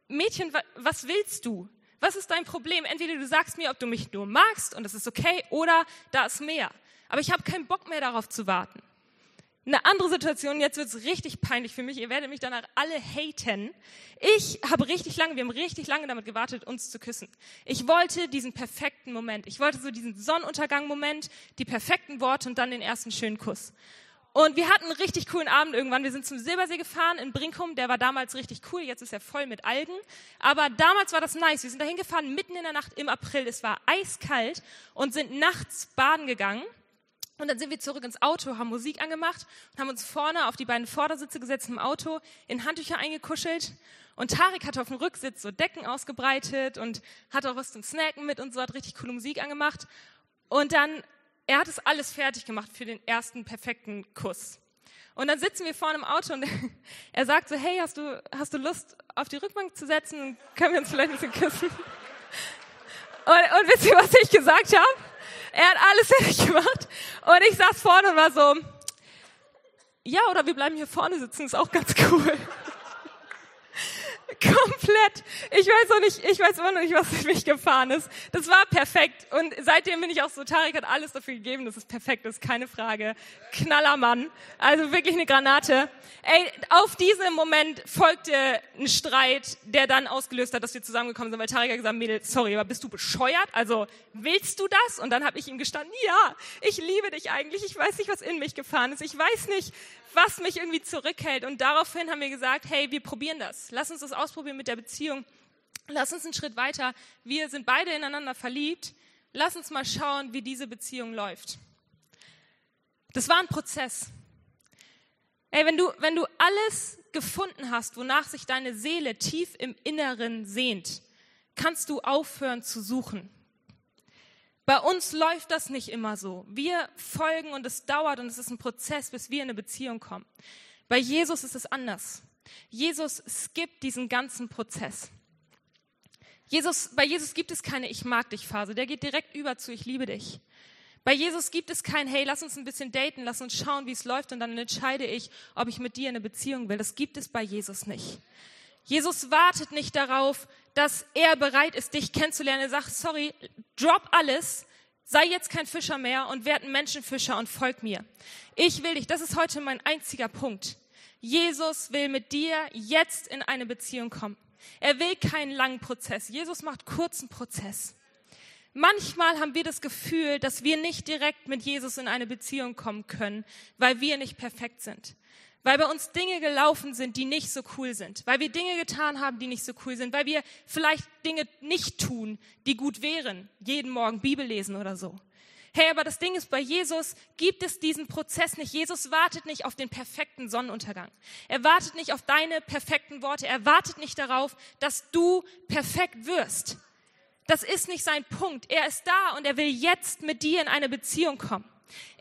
Mädchen, 0.10 0.52
was 0.76 1.08
willst 1.08 1.46
du? 1.46 1.70
Was 2.02 2.18
ist 2.18 2.30
dein 2.30 2.44
Problem? 2.44 2.84
Entweder 2.84 3.16
du 3.16 3.26
sagst 3.26 3.58
mir, 3.58 3.70
ob 3.70 3.80
du 3.80 3.88
mich 3.88 4.12
nur 4.12 4.26
magst 4.26 4.76
und 4.76 4.84
das 4.84 4.94
ist 4.94 5.08
okay, 5.08 5.42
oder 5.52 5.86
da 6.12 6.26
ist 6.26 6.42
mehr. 6.42 6.70
Aber 7.08 7.22
ich 7.22 7.32
habe 7.32 7.44
keinen 7.44 7.66
Bock 7.66 7.88
mehr 7.88 8.02
darauf 8.02 8.28
zu 8.28 8.46
warten. 8.46 8.82
Eine 9.70 9.86
andere 9.86 10.10
Situation, 10.10 10.60
jetzt 10.60 10.78
wird 10.78 10.88
es 10.88 11.04
richtig 11.04 11.42
peinlich 11.42 11.76
für 11.76 11.84
mich, 11.84 12.00
ihr 12.00 12.10
werdet 12.10 12.32
mich 12.32 12.40
danach 12.40 12.64
alle 12.74 12.96
haten. 12.96 13.70
Ich 14.20 14.60
habe 14.68 14.88
richtig 14.88 15.16
lange, 15.16 15.36
wir 15.36 15.44
haben 15.44 15.52
richtig 15.52 15.86
lange 15.86 16.08
damit 16.08 16.26
gewartet, 16.26 16.64
uns 16.64 16.90
zu 16.90 16.98
küssen. 16.98 17.28
Ich 17.66 17.88
wollte 17.88 18.28
diesen 18.30 18.52
perfekten 18.52 19.14
Moment. 19.14 19.46
Ich 19.46 19.60
wollte 19.60 19.78
so 19.78 19.92
diesen 19.92 20.20
Sonnenuntergang-Moment, 20.20 21.30
die 21.60 21.66
perfekten 21.66 22.20
Worte 22.20 22.50
und 22.50 22.58
dann 22.58 22.72
den 22.72 22.82
ersten 22.82 23.12
schönen 23.12 23.38
Kuss. 23.38 23.72
Und 24.34 24.56
wir 24.56 24.70
hatten 24.70 24.86
einen 24.86 24.94
richtig 24.94 25.28
coolen 25.28 25.48
Abend 25.48 25.76
irgendwann. 25.76 26.04
Wir 26.04 26.12
sind 26.12 26.26
zum 26.26 26.40
Silbersee 26.40 26.78
gefahren 26.78 27.20
in 27.20 27.32
Brinkum. 27.32 27.76
Der 27.76 27.90
war 27.90 28.00
damals 28.00 28.34
richtig 28.34 28.62
cool. 28.74 28.82
Jetzt 28.82 29.04
ist 29.04 29.14
er 29.14 29.20
voll 29.20 29.46
mit 29.46 29.66
Algen. 29.66 29.94
Aber 30.40 30.70
damals 30.72 31.14
war 31.14 31.22
das 31.22 31.36
nice. 31.36 31.62
Wir 31.62 31.70
sind 31.70 31.80
dahin 31.80 31.98
gefahren 31.98 32.34
mitten 32.34 32.56
in 32.56 32.64
der 32.64 32.74
Nacht 32.74 32.94
im 32.98 33.08
April. 33.08 33.48
Es 33.48 33.62
war 33.62 33.80
eiskalt 33.86 34.64
und 34.96 35.14
sind 35.14 35.32
nachts 35.38 35.88
baden 35.96 36.26
gegangen. 36.26 36.64
Und 37.40 37.48
dann 37.48 37.58
sind 37.58 37.70
wir 37.70 37.80
zurück 37.80 38.04
ins 38.04 38.22
Auto, 38.22 38.58
haben 38.58 38.68
Musik 38.68 39.02
angemacht 39.02 39.48
und 39.72 39.80
haben 39.80 39.90
uns 39.90 40.04
vorne 40.04 40.48
auf 40.48 40.58
die 40.58 40.66
beiden 40.66 40.86
Vordersitze 40.86 41.40
gesetzt 41.40 41.70
im 41.70 41.80
Auto, 41.80 42.20
in 42.48 42.66
Handtücher 42.66 42.98
eingekuschelt. 42.98 43.72
Und 44.18 44.32
Tarek 44.32 44.66
hatte 44.66 44.82
auf 44.82 44.90
dem 44.90 44.98
Rücksitz 44.98 45.42
so 45.42 45.50
Decken 45.50 45.86
ausgebreitet 45.86 46.78
und 46.78 47.02
hat 47.32 47.46
auch 47.46 47.56
was 47.56 47.72
zum 47.72 47.82
Snacken 47.82 48.26
mit 48.26 48.42
und 48.42 48.54
so, 48.54 48.62
hat 48.62 48.74
richtig 48.74 48.96
coole 48.96 49.14
Musik 49.14 49.42
angemacht. 49.42 49.88
Und 50.50 50.74
dann, 50.74 51.02
er 51.48 51.60
hat 51.60 51.70
es 51.70 51.80
alles 51.80 52.12
fertig 52.12 52.44
gemacht 52.44 52.72
für 52.74 52.84
den 52.84 53.00
ersten 53.08 53.46
perfekten 53.46 54.14
Kuss. 54.14 54.60
Und 55.16 55.28
dann 55.28 55.40
sitzen 55.40 55.66
wir 55.66 55.74
vorne 55.74 56.00
im 56.00 56.04
Auto 56.04 56.34
und 56.34 56.46
er 57.14 57.26
sagt 57.26 57.48
so, 57.48 57.56
hey, 57.56 57.78
hast 57.80 57.96
du, 57.96 58.22
hast 58.38 58.54
du 58.54 58.58
Lust, 58.58 58.98
auf 59.16 59.30
die 59.30 59.38
Rückbank 59.38 59.78
zu 59.78 59.88
setzen? 59.88 60.38
Können 60.58 60.74
wir 60.74 60.82
uns 60.82 60.90
vielleicht 60.90 61.12
ein 61.12 61.18
bisschen 61.18 61.32
küssen? 61.32 61.70
Und, 63.26 63.36
und 63.36 63.68
wisst 63.72 63.86
ihr, 63.86 63.96
was 63.96 64.12
ich 64.24 64.30
gesagt 64.32 64.76
habe? 64.76 65.09
Er 65.52 65.70
hat 65.70 65.78
alles 65.92 66.08
fertig 66.18 66.46
gemacht. 66.46 66.88
Und 67.26 67.42
ich 67.50 67.58
saß 67.58 67.82
vorne 67.82 68.10
und 68.10 68.16
war 68.16 68.32
so, 68.32 68.56
ja, 70.04 70.22
oder 70.32 70.46
wir 70.46 70.54
bleiben 70.54 70.76
hier 70.76 70.88
vorne 70.88 71.20
sitzen, 71.20 71.46
ist 71.46 71.56
auch 71.56 71.72
ganz 71.72 71.94
cool. 72.12 72.38
Komplett. 74.42 75.24
Ich 75.52 75.68
weiß 75.68 75.92
auch 75.92 76.00
nicht, 76.00 76.24
ich 76.24 76.40
weiß 76.40 76.58
immer 76.60 76.72
noch 76.72 76.82
nicht, 76.82 76.94
was 76.94 77.08
für 77.22 77.26
mich 77.26 77.46
gefahren 77.46 77.92
ist. 77.92 78.10
Das 78.32 78.48
war 78.48 78.66
perfekt. 78.68 79.28
Und 79.32 79.56
seitdem 79.62 80.02
bin 80.02 80.10
ich 80.10 80.22
auch 80.22 80.30
so, 80.30 80.44
Tarek 80.44 80.76
hat 80.76 80.84
alles 80.84 81.12
dafür 81.12 81.34
gegeben, 81.34 81.66
dass 81.66 81.78
es 81.78 81.86
perfekt 81.86 82.26
ist, 82.26 82.42
keine 82.42 82.68
Frage. 82.68 83.16
Knallermann. 83.52 84.30
Also 84.58 84.92
wirklich 84.92 85.16
eine 85.16 85.26
Granate. 85.26 85.90
Ey, 86.22 86.52
auf 86.70 86.96
diesem 86.96 87.34
Moment 87.34 87.82
folgte 87.86 88.62
ein 88.78 88.88
Streit, 88.88 89.58
der 89.64 89.88
dann 89.88 90.08
ausgelöst 90.08 90.54
hat, 90.54 90.64
dass 90.64 90.74
wir 90.74 90.84
zusammengekommen 90.84 91.32
sind, 91.32 91.40
weil 91.40 91.48
Tarek 91.48 91.72
hat 91.72 91.78
gesagt, 91.78 91.96
Mädel, 91.96 92.24
sorry, 92.24 92.56
aber 92.56 92.66
bist 92.66 92.84
du 92.84 92.90
bescheuert? 92.90 93.48
Also, 93.54 93.88
willst 94.14 94.60
du 94.60 94.68
das? 94.68 95.00
Und 95.00 95.10
dann 95.10 95.26
habe 95.26 95.40
ich 95.40 95.48
ihm 95.48 95.58
gestanden, 95.58 95.94
ja, 96.06 96.36
ich 96.62 96.78
liebe 96.78 97.10
dich 97.12 97.32
eigentlich. 97.32 97.64
Ich 97.66 97.76
weiß 97.76 97.98
nicht, 97.98 98.10
was 98.10 98.22
in 98.22 98.38
mich 98.38 98.54
gefahren 98.54 98.92
ist. 98.92 99.02
Ich 99.02 99.18
weiß 99.18 99.48
nicht, 99.48 99.74
was 100.14 100.40
mich 100.40 100.58
irgendwie 100.58 100.82
zurückhält. 100.82 101.46
Und 101.46 101.62
daraufhin 101.62 102.10
haben 102.10 102.22
wir 102.22 102.30
gesagt, 102.30 102.66
hey, 102.70 102.92
wir 102.92 103.02
probieren 103.02 103.40
das. 103.40 103.72
Lass 103.72 103.92
uns 103.92 104.02
das 104.02 104.12
ausprobieren 104.12 104.58
mit 104.58 104.68
der 104.68 104.76
Beziehung. 104.76 105.26
Lass 105.88 106.14
uns 106.14 106.24
einen 106.24 106.34
Schritt 106.34 106.56
weiter. 106.56 106.94
Wir 107.24 107.50
sind 107.50 107.66
beide 107.66 107.92
ineinander 107.92 108.36
verliebt. 108.36 108.94
Lass 109.34 109.56
uns 109.56 109.70
mal 109.70 109.86
schauen, 109.86 110.34
wie 110.34 110.42
diese 110.42 110.68
Beziehung 110.68 111.14
läuft. 111.14 111.58
Das 113.14 113.28
war 113.28 113.40
ein 113.40 113.48
Prozess. 113.48 114.08
Ey, 115.52 115.66
wenn 115.66 115.78
du, 115.78 115.92
wenn 115.98 116.16
du 116.16 116.26
alles 116.38 117.00
gefunden 117.12 117.72
hast, 117.72 117.98
wonach 117.98 118.28
sich 118.28 118.46
deine 118.46 118.76
Seele 118.76 119.18
tief 119.18 119.56
im 119.58 119.76
Inneren 119.84 120.46
sehnt, 120.46 121.02
kannst 121.56 121.90
du 121.90 122.00
aufhören 122.02 122.62
zu 122.62 122.82
suchen. 122.82 123.30
Bei 124.70 124.78
uns 124.82 125.14
läuft 125.14 125.50
das 125.50 125.72
nicht 125.72 125.90
immer 125.90 126.16
so. 126.16 126.46
Wir 126.48 126.90
folgen 126.96 127.54
und 127.54 127.66
es 127.66 127.88
dauert 127.88 128.20
und 128.20 128.28
es 128.28 128.38
ist 128.38 128.52
ein 128.52 128.60
Prozess, 128.60 129.10
bis 129.10 129.32
wir 129.32 129.38
in 129.38 129.46
eine 129.50 129.56
Beziehung 129.56 130.00
kommen. 130.00 130.28
Bei 130.88 131.00
Jesus 131.00 131.44
ist 131.44 131.56
es 131.56 131.66
anders. 131.66 132.22
Jesus 132.70 133.24
skippt 133.28 133.82
diesen 133.82 134.10
ganzen 134.10 134.48
Prozess. 134.48 135.10
Jesus, 136.46 136.92
bei 136.96 137.04
Jesus 137.04 137.34
gibt 137.34 137.50
es 137.50 137.64
keine 137.64 137.90
Ich 137.90 138.06
mag 138.06 138.30
dich 138.30 138.46
Phase. 138.46 138.76
Der 138.76 138.86
geht 138.86 139.02
direkt 139.02 139.36
über 139.36 139.58
zu 139.58 139.74
Ich 139.74 139.88
liebe 139.88 140.06
dich. 140.06 140.40
Bei 141.04 141.14
Jesus 141.14 141.50
gibt 141.50 141.72
es 141.72 141.82
kein 141.82 142.08
Hey, 142.08 142.24
lass 142.24 142.44
uns 142.44 142.56
ein 142.56 142.64
bisschen 142.64 142.92
daten, 142.92 143.24
lass 143.24 143.42
uns 143.42 143.58
schauen, 143.58 143.88
wie 143.88 143.94
es 143.94 144.06
läuft 144.06 144.34
und 144.34 144.40
dann 144.40 144.56
entscheide 144.56 145.06
ich, 145.08 145.32
ob 145.56 145.68
ich 145.68 145.80
mit 145.80 145.98
dir 145.98 146.10
eine 146.10 146.22
Beziehung 146.22 146.70
will. 146.70 146.78
Das 146.78 146.94
gibt 146.94 147.18
es 147.18 147.28
bei 147.28 147.42
Jesus 147.42 147.88
nicht. 147.88 148.20
Jesus 148.84 149.32
wartet 149.32 149.72
nicht 149.72 149.96
darauf, 149.96 150.48
dass 150.74 151.06
er 151.14 151.36
bereit 151.36 151.76
ist, 151.76 151.94
dich 151.94 152.12
kennenzulernen. 152.12 152.62
Er 152.62 152.70
sagt, 152.70 152.94
sorry, 152.94 153.34
drop 153.76 154.08
alles, 154.12 154.66
sei 155.04 155.26
jetzt 155.26 155.50
kein 155.50 155.66
Fischer 155.66 155.98
mehr 155.98 156.28
und 156.28 156.46
werd 156.46 156.64
ein 156.64 156.72
Menschenfischer 156.72 157.38
und 157.38 157.50
folg 157.50 157.84
mir. 157.84 158.04
Ich 158.56 158.84
will 158.84 158.96
dich, 158.96 159.08
das 159.08 159.22
ist 159.22 159.36
heute 159.36 159.62
mein 159.62 159.82
einziger 159.86 160.28
Punkt. 160.28 160.78
Jesus 161.22 161.92
will 161.92 162.10
mit 162.10 162.32
dir 162.32 162.56
jetzt 162.74 163.28
in 163.28 163.42
eine 163.42 163.66
Beziehung 163.66 164.10
kommen. 164.10 164.38
Er 164.80 165.00
will 165.00 165.16
keinen 165.16 165.52
langen 165.52 165.80
Prozess. 165.80 166.30
Jesus 166.30 166.62
macht 166.62 166.86
kurzen 166.86 167.30
Prozess. 167.30 167.96
Manchmal 168.74 169.40
haben 169.40 169.56
wir 169.56 169.64
das 169.64 169.82
Gefühl, 169.82 170.40
dass 170.40 170.64
wir 170.64 170.78
nicht 170.78 171.08
direkt 171.08 171.48
mit 171.48 171.64
Jesus 171.64 171.98
in 171.98 172.08
eine 172.08 172.28
Beziehung 172.28 172.76
kommen 172.76 173.08
können, 173.08 173.44
weil 173.78 174.00
wir 174.00 174.18
nicht 174.18 174.38
perfekt 174.38 174.82
sind 174.82 175.16
weil 175.64 175.78
bei 175.78 175.86
uns 175.86 176.12
Dinge 176.12 176.40
gelaufen 176.40 176.94
sind, 176.94 177.18
die 177.18 177.26
nicht 177.26 177.52
so 177.52 177.62
cool 177.78 177.94
sind, 177.94 178.26
weil 178.26 178.40
wir 178.40 178.50
Dinge 178.50 178.78
getan 178.78 179.20
haben, 179.20 179.40
die 179.40 179.48
nicht 179.48 179.64
so 179.64 179.74
cool 179.86 179.98
sind, 179.98 180.14
weil 180.14 180.26
wir 180.26 180.42
vielleicht 180.66 181.04
Dinge 181.26 181.48
nicht 181.62 182.00
tun, 182.00 182.40
die 182.66 182.78
gut 182.78 183.02
wären, 183.02 183.50
jeden 183.60 183.92
Morgen 183.92 184.22
Bibel 184.22 184.46
lesen 184.46 184.76
oder 184.76 184.96
so. 184.96 185.16
Hey, 185.74 185.90
aber 185.92 186.04
das 186.04 186.18
Ding 186.18 186.36
ist, 186.36 186.50
bei 186.50 186.60
Jesus 186.60 187.16
gibt 187.38 187.62
es 187.62 187.80
diesen 187.80 188.08
Prozess 188.08 188.58
nicht. 188.58 188.74
Jesus 188.74 189.12
wartet 189.12 189.46
nicht 189.46 189.66
auf 189.66 189.76
den 189.76 189.90
perfekten 189.90 190.50
Sonnenuntergang. 190.50 191.12
Er 191.48 191.64
wartet 191.64 191.94
nicht 191.96 192.12
auf 192.12 192.24
deine 192.24 192.60
perfekten 192.62 193.22
Worte. 193.22 193.46
Er 193.46 193.66
wartet 193.66 194.00
nicht 194.00 194.18
darauf, 194.18 194.56
dass 194.80 195.12
du 195.12 195.44
perfekt 195.68 196.26
wirst. 196.26 196.78
Das 197.46 197.64
ist 197.64 197.88
nicht 197.88 198.04
sein 198.04 198.26
Punkt. 198.26 198.72
Er 198.72 198.88
ist 198.88 199.04
da 199.06 199.38
und 199.38 199.46
er 199.46 199.58
will 199.58 199.70
jetzt 199.70 200.22
mit 200.22 200.42
dir 200.42 200.62
in 200.62 200.68
eine 200.68 200.90
Beziehung 200.90 201.38
kommen. 201.38 201.66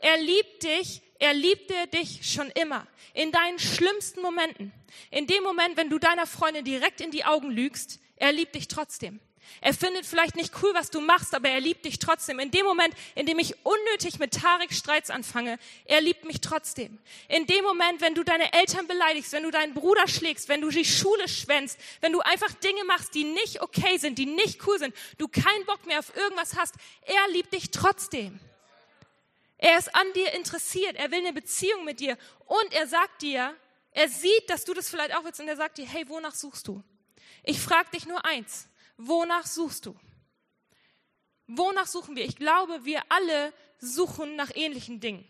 Er 0.01 0.19
liebt 0.19 0.63
dich 0.63 1.03
er 1.19 1.35
liebte 1.35 1.75
dich 1.89 2.33
schon 2.33 2.49
immer. 2.51 2.87
In 3.15 3.33
deinen 3.33 3.59
schlimmsten 3.59 4.23
Momenten. 4.23 4.73
In 5.11 5.27
dem 5.27 5.43
Moment, 5.43 5.77
wenn 5.77 5.91
du 5.91 5.99
deiner 5.99 6.27
Freundin 6.27 6.65
direkt 6.65 7.01
in 7.01 7.11
die 7.11 7.25
Augen 7.25 7.51
lügst, 7.51 7.99
er 8.17 8.33
liebt 8.33 8.55
dich 8.55 8.69
trotzdem. 8.69 9.21
Er 9.63 9.73
findet 9.73 10.05
vielleicht 10.05 10.37
nicht 10.37 10.53
cool, 10.63 10.73
was 10.75 10.91
du 10.91 11.01
machst, 11.01 11.35
aber 11.35 11.49
er 11.49 11.59
liebt 11.59 11.87
dich 11.87 11.99
trotzdem. 11.99 12.39
In 12.39 12.51
dem 12.51 12.67
Moment, 12.67 12.95
in 13.15 13.25
dem 13.25 13.39
ich 13.39 13.55
unnötig 13.65 14.19
mit 14.19 14.35
Tarek 14.35 14.73
Streits 14.73 15.09
anfange, 15.11 15.59
er 15.87 16.03
liebt 16.03 16.27
mich 16.27 16.43
trotzdem. 16.43 16.99
In 17.29 17.47
dem 17.47 17.65
Moment, 17.65 18.01
wenn 18.03 18.15
du 18.15 18.23
deine 18.23 18.53
Eltern 18.53 18.87
beleidigst, 18.87 19.33
wenn 19.33 19.45
du 19.45 19.51
deinen 19.51 19.73
Bruder 19.73 20.07
schlägst, 20.07 20.51
wenn 20.51 20.61
du 20.61 20.69
die 20.69 20.85
Schule 20.85 21.27
schwänzt, 21.29 21.79
wenn 22.03 22.13
du 22.13 22.21
einfach 22.21 22.53
Dinge 22.53 22.85
machst, 22.85 23.15
die 23.15 23.25
nicht 23.25 23.63
okay 23.63 23.97
sind, 23.97 24.19
die 24.19 24.27
nicht 24.27 24.65
cool 24.67 24.79
sind, 24.79 24.95
du 25.17 25.27
keinen 25.29 25.65
Bock 25.65 25.87
mehr 25.87 25.99
auf 25.99 26.15
irgendwas 26.15 26.57
hast, 26.57 26.75
er 27.07 27.33
liebt 27.33 27.53
dich 27.55 27.71
trotzdem. 27.71 28.39
Er 29.59 29.77
ist 29.77 29.95
an 29.95 30.13
dir 30.15 30.33
interessiert, 30.33 30.97
er 30.97 31.11
will 31.11 31.19
eine 31.19 31.33
Beziehung 31.33 31.85
mit 31.85 32.01
dir 32.01 32.17
und 32.47 32.73
er 32.73 32.87
sagt 32.87 33.23
dir, 33.23 33.55
er 33.91 34.09
sieht, 34.09 34.49
dass 34.49 34.65
du 34.65 34.73
das 34.73 34.89
vielleicht 34.89 35.15
auch 35.15 35.25
willst 35.25 35.41
und 35.41 35.49
er 35.49 35.57
sagt 35.57 35.79
dir, 35.79 35.87
hey, 35.87 36.09
wonach 36.09 36.35
suchst 36.35 36.69
du? 36.69 36.83
Ich 37.43 37.61
frage 37.61 37.91
dich 37.91 38.07
nur 38.07 38.25
eins, 38.25 38.69
wonach 38.97 39.47
suchst 39.47 39.87
du? 39.87 39.99
Wonach 41.49 41.87
suchen 41.87 42.15
wir? 42.15 42.25
Ich 42.25 42.37
glaube, 42.37 42.85
wir 42.85 43.03
alle 43.09 43.53
suchen 43.79 44.37
nach 44.37 44.51
ähnlichen 44.55 45.01
Dingen. 45.01 45.27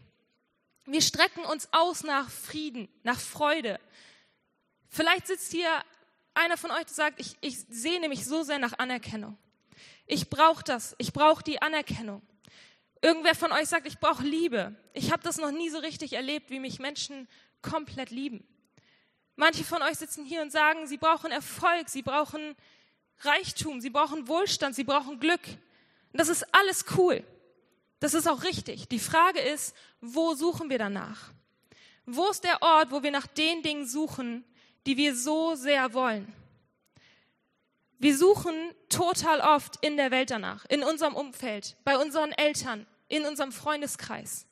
Wir 0.84 1.00
strecken 1.00 1.44
uns 1.44 1.68
aus 1.72 2.02
nach 2.02 2.30
Frieden, 2.30 2.88
nach 3.04 3.20
Freude. 3.20 3.80
Vielleicht 4.88 5.26
sitzt 5.26 5.52
hier 5.52 5.70
einer 6.34 6.56
von 6.56 6.70
euch, 6.70 6.84
der 6.84 6.94
sagt, 6.94 7.20
ich, 7.20 7.36
ich 7.40 7.58
sehne 7.68 8.08
mich 8.08 8.24
so 8.24 8.42
sehr 8.42 8.58
nach 8.58 8.78
Anerkennung. 8.78 9.38
Ich 10.06 10.28
brauche 10.28 10.64
das. 10.64 10.94
Ich 10.98 11.12
brauche 11.12 11.44
die 11.44 11.60
Anerkennung. 11.60 12.22
Irgendwer 13.00 13.34
von 13.34 13.52
euch 13.52 13.68
sagt, 13.68 13.86
ich 13.86 13.98
brauche 13.98 14.24
Liebe. 14.24 14.74
Ich 14.92 15.12
habe 15.12 15.22
das 15.22 15.38
noch 15.38 15.50
nie 15.50 15.70
so 15.70 15.78
richtig 15.78 16.14
erlebt, 16.14 16.50
wie 16.50 16.58
mich 16.58 16.78
Menschen 16.78 17.28
komplett 17.62 18.10
lieben. 18.10 18.46
Manche 19.36 19.64
von 19.64 19.82
euch 19.82 19.98
sitzen 19.98 20.24
hier 20.24 20.42
und 20.42 20.50
sagen, 20.50 20.86
sie 20.86 20.96
brauchen 20.96 21.30
Erfolg, 21.30 21.88
sie 21.88 22.02
brauchen 22.02 22.56
Reichtum, 23.20 23.80
sie 23.80 23.90
brauchen 23.90 24.26
Wohlstand, 24.26 24.74
sie 24.74 24.84
brauchen 24.84 25.20
Glück. 25.20 25.46
Und 26.12 26.20
das 26.20 26.28
ist 26.28 26.44
alles 26.52 26.84
cool. 26.96 27.22
Das 28.00 28.14
ist 28.14 28.28
auch 28.28 28.42
richtig. 28.42 28.88
Die 28.88 28.98
Frage 28.98 29.40
ist, 29.40 29.74
wo 30.00 30.34
suchen 30.34 30.70
wir 30.70 30.78
danach? 30.78 31.30
Wo 32.06 32.28
ist 32.28 32.44
der 32.44 32.62
Ort, 32.62 32.90
wo 32.90 33.02
wir 33.02 33.10
nach 33.10 33.26
den 33.26 33.62
Dingen 33.62 33.86
suchen, 33.86 34.44
die 34.86 34.96
wir 34.96 35.14
so 35.14 35.54
sehr 35.54 35.92
wollen? 35.92 36.32
Wir 37.98 38.16
suchen 38.16 38.54
total 38.88 39.40
oft 39.40 39.84
in 39.84 39.96
der 39.96 40.10
Welt 40.10 40.30
danach, 40.30 40.64
in 40.66 40.84
unserem 40.84 41.14
Umfeld, 41.14 41.76
bei 41.84 41.98
unseren 41.98 42.32
Eltern, 42.32 42.86
in 43.08 43.24
unserem 43.24 43.50
Freundeskreis. 43.50 44.46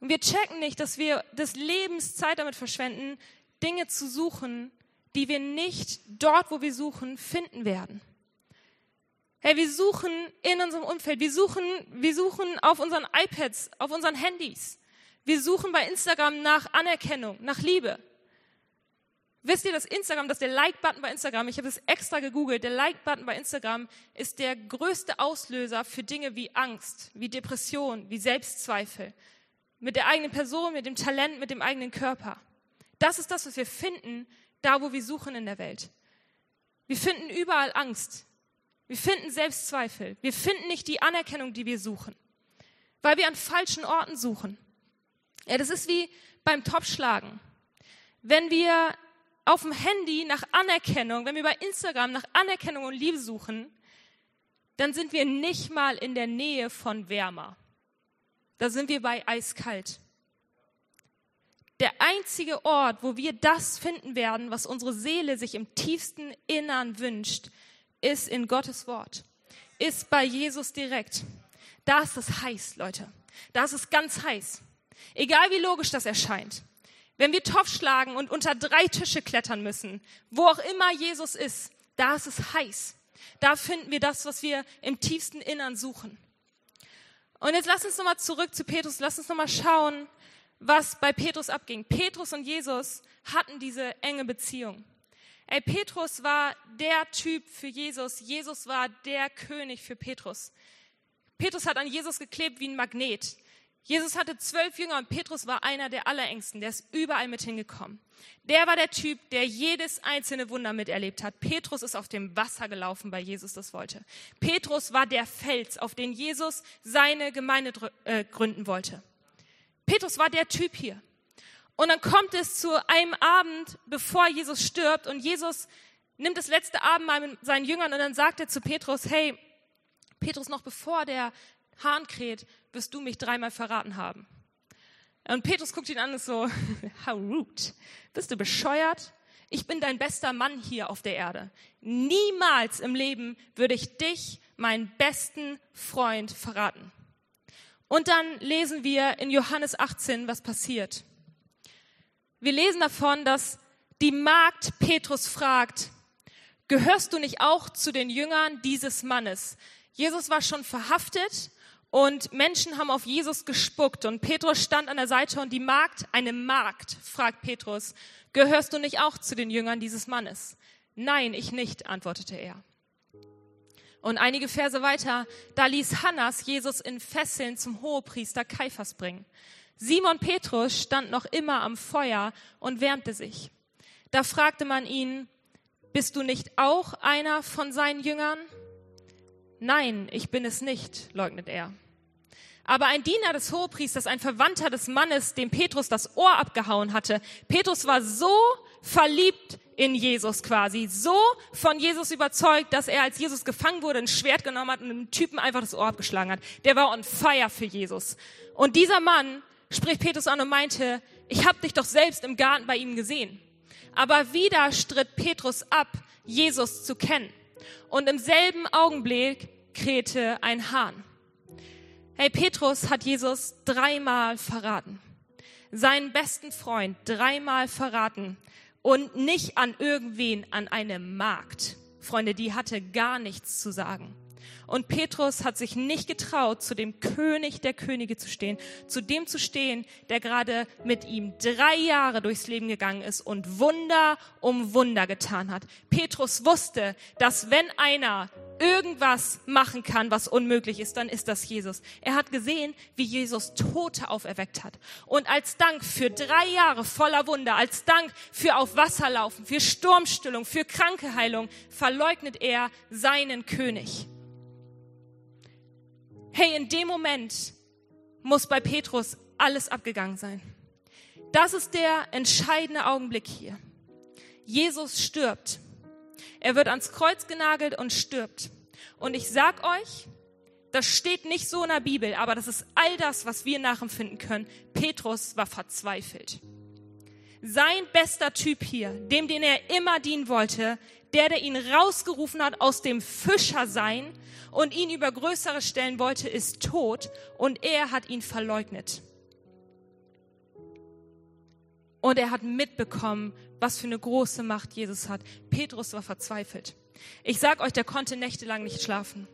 Und 0.00 0.08
wir 0.08 0.18
checken 0.18 0.58
nicht, 0.58 0.80
dass 0.80 0.98
wir 0.98 1.24
des 1.32 1.54
Lebens 1.54 2.16
Zeit 2.16 2.38
damit 2.38 2.56
verschwenden, 2.56 3.18
Dinge 3.62 3.86
zu 3.86 4.08
suchen, 4.08 4.72
die 5.14 5.28
wir 5.28 5.38
nicht 5.38 6.00
dort, 6.08 6.50
wo 6.50 6.60
wir 6.62 6.72
suchen, 6.72 7.18
finden 7.18 7.64
werden. 7.64 8.00
Hey, 9.40 9.56
wir 9.56 9.70
suchen 9.70 10.12
in 10.42 10.60
unserem 10.60 10.84
Umfeld, 10.84 11.20
wir 11.20 11.32
suchen, 11.32 11.64
wir 11.90 12.14
suchen 12.14 12.58
auf 12.60 12.78
unseren 12.78 13.06
iPads, 13.12 13.70
auf 13.78 13.90
unseren 13.90 14.14
Handys. 14.14 14.78
Wir 15.24 15.40
suchen 15.40 15.70
bei 15.70 15.86
Instagram 15.86 16.42
nach 16.42 16.72
Anerkennung, 16.72 17.36
nach 17.40 17.58
Liebe. 17.58 17.98
Wisst 19.44 19.64
ihr, 19.64 19.72
dass 19.72 19.84
Instagram, 19.84 20.28
dass 20.28 20.38
der 20.38 20.48
Like-Button 20.48 21.02
bei 21.02 21.10
Instagram, 21.10 21.48
ich 21.48 21.58
habe 21.58 21.66
es 21.66 21.78
extra 21.86 22.20
gegoogelt, 22.20 22.62
der 22.62 22.70
Like-Button 22.70 23.26
bei 23.26 23.36
Instagram 23.36 23.88
ist 24.14 24.38
der 24.38 24.54
größte 24.54 25.18
Auslöser 25.18 25.84
für 25.84 26.04
Dinge 26.04 26.36
wie 26.36 26.54
Angst, 26.54 27.10
wie 27.14 27.28
Depression, 27.28 28.08
wie 28.08 28.18
Selbstzweifel. 28.18 29.12
Mit 29.80 29.96
der 29.96 30.06
eigenen 30.06 30.30
Person, 30.30 30.74
mit 30.74 30.86
dem 30.86 30.94
Talent, 30.94 31.40
mit 31.40 31.50
dem 31.50 31.60
eigenen 31.60 31.90
Körper. 31.90 32.40
Das 33.00 33.18
ist 33.18 33.32
das, 33.32 33.44
was 33.46 33.56
wir 33.56 33.66
finden, 33.66 34.28
da 34.60 34.80
wo 34.80 34.92
wir 34.92 35.02
suchen 35.02 35.34
in 35.34 35.44
der 35.44 35.58
Welt. 35.58 35.90
Wir 36.86 36.96
finden 36.96 37.28
überall 37.30 37.72
Angst. 37.74 38.26
Wir 38.86 38.96
finden 38.96 39.32
Selbstzweifel. 39.32 40.16
Wir 40.20 40.32
finden 40.32 40.68
nicht 40.68 40.86
die 40.86 41.02
Anerkennung, 41.02 41.52
die 41.52 41.66
wir 41.66 41.80
suchen, 41.80 42.14
weil 43.00 43.16
wir 43.16 43.26
an 43.26 43.34
falschen 43.34 43.84
Orten 43.84 44.16
suchen. 44.16 44.56
Ja, 45.46 45.58
das 45.58 45.70
ist 45.70 45.88
wie 45.88 46.08
beim 46.44 46.62
Topschlagen. 46.62 47.40
Wenn 48.22 48.50
wir 48.50 48.94
auf 49.44 49.62
dem 49.62 49.72
Handy 49.72 50.24
nach 50.24 50.42
Anerkennung, 50.52 51.26
wenn 51.26 51.34
wir 51.34 51.42
bei 51.42 51.56
Instagram 51.60 52.12
nach 52.12 52.24
Anerkennung 52.32 52.84
und 52.84 52.94
Liebe 52.94 53.18
suchen, 53.18 53.70
dann 54.76 54.94
sind 54.94 55.12
wir 55.12 55.24
nicht 55.24 55.70
mal 55.70 55.96
in 55.96 56.14
der 56.14 56.26
Nähe 56.26 56.70
von 56.70 57.08
wärmer. 57.08 57.56
Da 58.58 58.70
sind 58.70 58.88
wir 58.88 59.02
bei 59.02 59.26
eiskalt. 59.26 59.98
Der 61.80 61.92
einzige 61.98 62.64
Ort, 62.64 63.02
wo 63.02 63.16
wir 63.16 63.32
das 63.32 63.78
finden 63.78 64.14
werden, 64.14 64.50
was 64.50 64.66
unsere 64.66 64.92
Seele 64.92 65.36
sich 65.36 65.56
im 65.56 65.74
tiefsten 65.74 66.32
Innern 66.46 66.98
wünscht, 67.00 67.50
ist 68.00 68.28
in 68.28 68.46
Gottes 68.46 68.86
Wort, 68.86 69.24
ist 69.78 70.08
bei 70.08 70.24
Jesus 70.24 70.72
direkt. 70.72 71.24
Da 71.84 72.00
ist 72.00 72.16
es 72.16 72.42
heiß, 72.42 72.76
Leute. 72.76 73.10
Da 73.52 73.64
ist 73.64 73.72
es 73.72 73.90
ganz 73.90 74.22
heiß. 74.22 74.62
Egal 75.14 75.50
wie 75.50 75.60
logisch 75.60 75.90
das 75.90 76.06
erscheint. 76.06 76.62
Wenn 77.22 77.32
wir 77.32 77.44
Topf 77.44 77.72
schlagen 77.72 78.16
und 78.16 78.32
unter 78.32 78.56
drei 78.56 78.88
Tische 78.88 79.22
klettern 79.22 79.62
müssen, 79.62 80.00
wo 80.30 80.44
auch 80.44 80.58
immer 80.58 80.92
Jesus 80.92 81.36
ist, 81.36 81.70
da 81.94 82.16
ist 82.16 82.26
es 82.26 82.52
heiß. 82.52 82.96
Da 83.38 83.54
finden 83.54 83.92
wir 83.92 84.00
das, 84.00 84.24
was 84.24 84.42
wir 84.42 84.64
im 84.80 84.98
tiefsten 84.98 85.40
Innern 85.40 85.76
suchen. 85.76 86.18
Und 87.38 87.54
jetzt 87.54 87.66
lass 87.66 87.84
uns 87.84 87.96
nochmal 87.96 88.16
zurück 88.16 88.52
zu 88.52 88.64
Petrus. 88.64 88.98
Lass 88.98 89.18
uns 89.18 89.28
nochmal 89.28 89.46
schauen, 89.46 90.08
was 90.58 90.98
bei 90.98 91.12
Petrus 91.12 91.48
abging. 91.48 91.84
Petrus 91.84 92.32
und 92.32 92.42
Jesus 92.42 93.02
hatten 93.32 93.60
diese 93.60 93.94
enge 94.02 94.24
Beziehung. 94.24 94.82
Ey, 95.46 95.60
Petrus 95.60 96.24
war 96.24 96.56
der 96.76 97.08
Typ 97.12 97.46
für 97.48 97.68
Jesus. 97.68 98.18
Jesus 98.18 98.66
war 98.66 98.88
der 99.04 99.30
König 99.30 99.80
für 99.80 99.94
Petrus. 99.94 100.50
Petrus 101.38 101.66
hat 101.66 101.76
an 101.76 101.86
Jesus 101.86 102.18
geklebt 102.18 102.58
wie 102.58 102.66
ein 102.66 102.74
Magnet. 102.74 103.36
Jesus 103.84 104.16
hatte 104.16 104.36
zwölf 104.38 104.78
Jünger 104.78 104.98
und 104.98 105.08
Petrus 105.08 105.46
war 105.46 105.64
einer 105.64 105.88
der 105.88 106.06
Allerengsten. 106.06 106.60
Der 106.60 106.70
ist 106.70 106.86
überall 106.92 107.26
mit 107.26 107.42
hingekommen. 107.42 108.00
Der 108.44 108.66
war 108.66 108.76
der 108.76 108.88
Typ, 108.88 109.18
der 109.30 109.44
jedes 109.44 110.02
einzelne 110.04 110.48
Wunder 110.50 110.72
miterlebt 110.72 111.22
hat. 111.24 111.40
Petrus 111.40 111.82
ist 111.82 111.96
auf 111.96 112.08
dem 112.08 112.36
Wasser 112.36 112.68
gelaufen, 112.68 113.10
weil 113.10 113.24
Jesus 113.24 113.54
das 113.54 113.72
wollte. 113.72 114.04
Petrus 114.38 114.92
war 114.92 115.06
der 115.06 115.26
Fels, 115.26 115.78
auf 115.78 115.96
den 115.96 116.12
Jesus 116.12 116.62
seine 116.84 117.32
Gemeinde 117.32 117.72
äh, 118.04 118.24
gründen 118.24 118.68
wollte. 118.68 119.02
Petrus 119.84 120.16
war 120.16 120.30
der 120.30 120.46
Typ 120.48 120.76
hier. 120.76 121.02
Und 121.74 121.88
dann 121.88 122.00
kommt 122.00 122.34
es 122.34 122.60
zu 122.60 122.70
einem 122.88 123.14
Abend, 123.14 123.78
bevor 123.86 124.28
Jesus 124.28 124.64
stirbt 124.64 125.08
und 125.08 125.18
Jesus 125.18 125.66
nimmt 126.16 126.36
das 126.36 126.46
letzte 126.46 126.82
Abendmahl 126.82 127.20
mit 127.26 127.44
seinen 127.44 127.64
Jüngern 127.64 127.92
und 127.92 127.98
dann 127.98 128.14
sagt 128.14 128.38
er 128.38 128.46
zu 128.46 128.60
Petrus, 128.60 129.06
hey, 129.10 129.36
Petrus, 130.20 130.48
noch 130.48 130.62
bevor 130.62 131.04
der 131.04 131.32
Hahn 131.84 132.06
kräht, 132.06 132.46
wirst 132.72 132.94
du 132.94 133.00
mich 133.00 133.18
dreimal 133.18 133.50
verraten 133.50 133.96
haben. 133.96 134.26
Und 135.28 135.42
Petrus 135.42 135.72
guckt 135.72 135.88
ihn 135.88 135.98
an 135.98 136.10
und 136.10 136.16
ist 136.16 136.26
so, 136.26 136.48
how 137.06 137.14
rude. 137.14 137.62
Bist 138.12 138.30
du 138.30 138.36
bescheuert? 138.36 139.12
Ich 139.50 139.66
bin 139.66 139.80
dein 139.80 139.98
bester 139.98 140.32
Mann 140.32 140.60
hier 140.60 140.90
auf 140.90 141.02
der 141.02 141.14
Erde. 141.14 141.50
Niemals 141.80 142.80
im 142.80 142.94
Leben 142.94 143.36
würde 143.54 143.74
ich 143.74 143.96
dich, 143.98 144.40
meinen 144.56 144.90
besten 144.96 145.58
Freund, 145.72 146.30
verraten. 146.30 146.90
Und 147.88 148.08
dann 148.08 148.38
lesen 148.40 148.84
wir 148.84 149.18
in 149.18 149.30
Johannes 149.30 149.78
18, 149.78 150.26
was 150.26 150.40
passiert. 150.40 151.04
Wir 152.40 152.52
lesen 152.52 152.80
davon, 152.80 153.24
dass 153.24 153.58
die 154.00 154.10
Magd 154.10 154.78
Petrus 154.78 155.28
fragt, 155.28 155.90
gehörst 156.66 157.12
du 157.12 157.18
nicht 157.18 157.40
auch 157.40 157.68
zu 157.68 157.92
den 157.92 158.08
Jüngern 158.08 158.60
dieses 158.62 159.02
Mannes? 159.02 159.58
Jesus 159.92 160.30
war 160.30 160.40
schon 160.40 160.64
verhaftet 160.64 161.50
und 161.92 162.32
Menschen 162.32 162.78
haben 162.78 162.90
auf 162.90 163.04
Jesus 163.04 163.44
gespuckt 163.44 164.06
und 164.06 164.20
Petrus 164.20 164.62
stand 164.62 164.88
an 164.88 164.96
der 164.96 165.06
Seite 165.06 165.42
und 165.42 165.52
die 165.52 165.60
Magd, 165.60 166.06
eine 166.10 166.32
Magd, 166.32 166.96
fragt 167.02 167.42
Petrus, 167.42 167.94
gehörst 168.32 168.72
du 168.72 168.78
nicht 168.78 169.00
auch 169.00 169.18
zu 169.18 169.34
den 169.34 169.50
Jüngern 169.50 169.78
dieses 169.78 170.06
Mannes? 170.06 170.56
Nein, 170.94 171.34
ich 171.34 171.52
nicht, 171.52 171.86
antwortete 171.88 172.34
er. 172.34 172.64
Und 174.00 174.16
einige 174.16 174.48
Verse 174.48 174.80
weiter, 174.80 175.26
da 175.54 175.66
ließ 175.66 176.02
Hannas 176.02 176.46
Jesus 176.46 176.80
in 176.80 176.98
Fesseln 176.98 177.58
zum 177.58 177.82
Hohepriester 177.82 178.46
Kaiphas 178.46 178.94
bringen. 178.94 179.26
Simon 179.76 180.18
Petrus 180.18 180.80
stand 180.80 181.10
noch 181.10 181.26
immer 181.26 181.60
am 181.60 181.76
Feuer 181.76 182.32
und 182.58 182.80
wärmte 182.80 183.12
sich. 183.12 183.50
Da 184.10 184.22
fragte 184.24 184.64
man 184.64 184.86
ihn, 184.86 185.28
bist 185.92 186.16
du 186.16 186.22
nicht 186.22 186.52
auch 186.56 186.94
einer 187.02 187.42
von 187.42 187.70
seinen 187.70 188.02
Jüngern? 188.02 188.38
Nein, 189.60 190.08
ich 190.10 190.30
bin 190.30 190.46
es 190.46 190.62
nicht, 190.62 191.10
leugnet 191.12 191.50
er. 191.50 191.70
Aber 192.64 192.86
ein 192.86 193.02
Diener 193.02 193.32
des 193.32 193.52
Hohepriesters, 193.52 194.06
ein 194.06 194.20
Verwandter 194.20 194.70
des 194.70 194.86
Mannes, 194.86 195.34
dem 195.34 195.50
Petrus 195.50 195.88
das 195.88 196.16
Ohr 196.16 196.38
abgehauen 196.38 196.92
hatte, 196.92 197.20
Petrus 197.48 197.86
war 197.86 198.02
so 198.02 198.32
verliebt 198.80 199.58
in 199.76 199.94
Jesus 199.94 200.42
quasi, 200.42 200.86
so 200.86 201.16
von 201.52 201.78
Jesus 201.78 202.10
überzeugt, 202.10 202.72
dass 202.72 202.88
er, 202.88 203.02
als 203.02 203.18
Jesus 203.18 203.44
gefangen 203.44 203.82
wurde, 203.82 203.98
ein 203.98 204.06
Schwert 204.06 204.44
genommen 204.44 204.70
hat 204.70 204.80
und 204.80 204.90
einem 204.90 205.10
Typen 205.10 205.38
einfach 205.38 205.60
das 205.60 205.74
Ohr 205.74 205.86
abgeschlagen 205.86 206.30
hat. 206.30 206.40
Der 206.64 206.76
war 206.76 206.90
on 206.90 207.02
fire 207.02 207.50
für 207.50 207.64
Jesus. 207.64 208.16
Und 208.54 208.76
dieser 208.76 209.00
Mann 209.00 209.42
spricht 209.70 210.00
Petrus 210.00 210.26
an 210.26 210.40
und 210.40 210.48
meinte, 210.48 211.02
ich 211.28 211.46
habe 211.46 211.58
dich 211.60 211.72
doch 211.72 211.84
selbst 211.84 212.24
im 212.24 212.36
Garten 212.36 212.66
bei 212.66 212.76
ihm 212.76 212.94
gesehen. 212.94 213.40
Aber 213.94 214.32
wieder 214.32 214.70
stritt 214.72 215.16
Petrus 215.16 215.64
ab, 215.70 215.88
Jesus 216.24 216.84
zu 216.84 216.94
kennen. 216.94 217.32
Und 217.88 218.08
im 218.08 218.18
selben 218.18 218.66
Augenblick 218.68 219.48
krähte 219.74 220.42
ein 220.42 220.70
Hahn. 220.72 221.04
Hey, 222.22 222.30
Petrus 222.30 222.88
hat 222.88 223.02
Jesus 223.02 223.56
dreimal 223.64 224.38
verraten. 224.38 225.00
Seinen 225.72 226.12
besten 226.12 226.52
Freund 226.52 226.96
dreimal 227.04 227.66
verraten. 227.66 228.36
Und 228.80 229.16
nicht 229.16 229.58
an 229.58 229.74
irgendwen, 229.80 230.46
an 230.52 230.68
eine 230.68 231.00
Magd. 231.00 231.76
Freunde, 231.98 232.34
die 232.34 232.52
hatte 232.52 232.80
gar 232.80 233.18
nichts 233.18 233.60
zu 233.60 233.72
sagen. 233.72 234.14
Und 234.68 234.86
Petrus 234.86 235.44
hat 235.44 235.58
sich 235.58 235.74
nicht 235.74 236.06
getraut, 236.06 236.62
zu 236.62 236.76
dem 236.76 237.00
König 237.00 237.60
der 237.60 237.74
Könige 237.74 238.16
zu 238.16 238.28
stehen, 238.28 238.56
zu 238.86 239.00
dem 239.00 239.26
zu 239.26 239.40
stehen, 239.40 239.84
der 240.08 240.20
gerade 240.20 240.68
mit 240.84 241.04
ihm 241.04 241.34
drei 241.38 241.74
Jahre 241.74 242.22
durchs 242.22 242.46
Leben 242.46 242.68
gegangen 242.68 243.02
ist 243.02 243.20
und 243.20 243.58
Wunder 243.58 244.16
um 244.40 244.74
Wunder 244.74 245.08
getan 245.08 245.50
hat. 245.50 245.64
Petrus 245.90 246.44
wusste, 246.44 246.94
dass 247.18 247.50
wenn 247.50 247.66
einer 247.78 248.30
irgendwas 248.62 249.40
machen 249.46 249.82
kann, 249.82 250.12
was 250.12 250.28
unmöglich 250.28 250.78
ist, 250.78 250.96
dann 250.96 251.08
ist 251.08 251.26
das 251.26 251.48
Jesus. 251.48 251.82
Er 252.00 252.14
hat 252.14 252.30
gesehen, 252.30 252.74
wie 252.94 253.02
Jesus 253.02 253.54
Tote 253.54 254.08
auferweckt 254.08 254.62
hat. 254.62 254.78
Und 255.06 255.28
als 255.28 255.56
Dank 255.56 255.84
für 255.84 256.10
drei 256.10 256.46
Jahre 256.54 256.84
voller 256.84 257.26
Wunder, 257.26 257.56
als 257.56 257.84
Dank 257.84 258.12
für 258.30 258.56
auf 258.56 258.76
Wasser 258.76 259.10
laufen, 259.10 259.44
für 259.44 259.60
Sturmstillung, 259.60 260.44
für 260.44 260.64
Krankeheilung, 260.64 261.48
verleugnet 261.68 262.40
er 262.40 262.70
seinen 262.88 263.46
König. 263.46 264.06
Hey, 266.32 266.56
in 266.56 266.68
dem 266.68 266.86
Moment 266.86 267.52
muss 268.22 268.46
bei 268.46 268.60
Petrus 268.60 269.16
alles 269.38 269.68
abgegangen 269.68 270.16
sein. 270.16 270.40
Das 271.32 271.52
ist 271.52 271.74
der 271.74 272.06
entscheidende 272.12 272.86
Augenblick 272.86 273.26
hier. 273.26 273.58
Jesus 274.44 275.02
stirbt. 275.02 275.58
Er 276.40 276.54
wird 276.54 276.68
ans 276.68 276.92
Kreuz 276.92 277.26
genagelt 277.26 277.78
und 277.78 277.92
stirbt. 277.92 278.50
Und 278.98 279.14
ich 279.14 279.30
sag 279.30 279.64
euch, 279.64 280.08
das 280.72 280.86
steht 280.86 281.24
nicht 281.26 281.48
so 281.48 281.62
in 281.62 281.68
der 281.68 281.80
Bibel, 281.80 282.14
aber 282.14 282.34
das 282.34 282.48
ist 282.48 282.66
all 282.74 282.96
das, 282.96 283.26
was 283.26 283.44
wir 283.44 283.58
nachempfinden 283.58 284.18
können. 284.18 284.46
Petrus 284.72 285.36
war 285.36 285.46
verzweifelt. 285.46 286.40
Sein 287.42 287.86
bester 287.92 288.32
Typ 288.32 288.62
hier, 288.62 288.90
dem, 288.90 289.28
den 289.28 289.42
er 289.42 289.70
immer 289.76 290.00
dienen 290.00 290.28
wollte, 290.28 290.78
der, 291.12 291.28
der 291.28 291.42
ihn 291.42 291.56
rausgerufen 291.56 292.42
hat 292.42 292.60
aus 292.60 292.82
dem 292.82 293.00
Fischersein 293.00 294.12
und 294.50 294.74
ihn 294.74 294.90
über 294.90 295.12
Größere 295.12 295.60
stellen 295.60 295.98
wollte, 295.98 296.28
ist 296.28 296.62
tot 296.62 297.10
und 297.38 297.64
er 297.64 297.90
hat 297.90 298.08
ihn 298.08 298.22
verleugnet. 298.22 299.02
Und 302.02 302.18
er 302.18 302.30
hat 302.30 302.42
mitbekommen, 302.42 303.32
was 303.60 303.78
für 303.78 303.86
eine 303.86 303.98
große 303.98 304.42
Macht 304.42 304.74
Jesus 304.74 305.08
hat. 305.08 305.22
Petrus 305.48 305.94
war 305.94 306.02
verzweifelt. 306.02 306.74
Ich 307.22 307.38
sag 307.38 307.60
euch, 307.60 307.72
der 307.72 307.84
konnte 307.84 308.16
nächtelang 308.16 308.64
nicht 308.64 308.82
schlafen. 308.82 309.28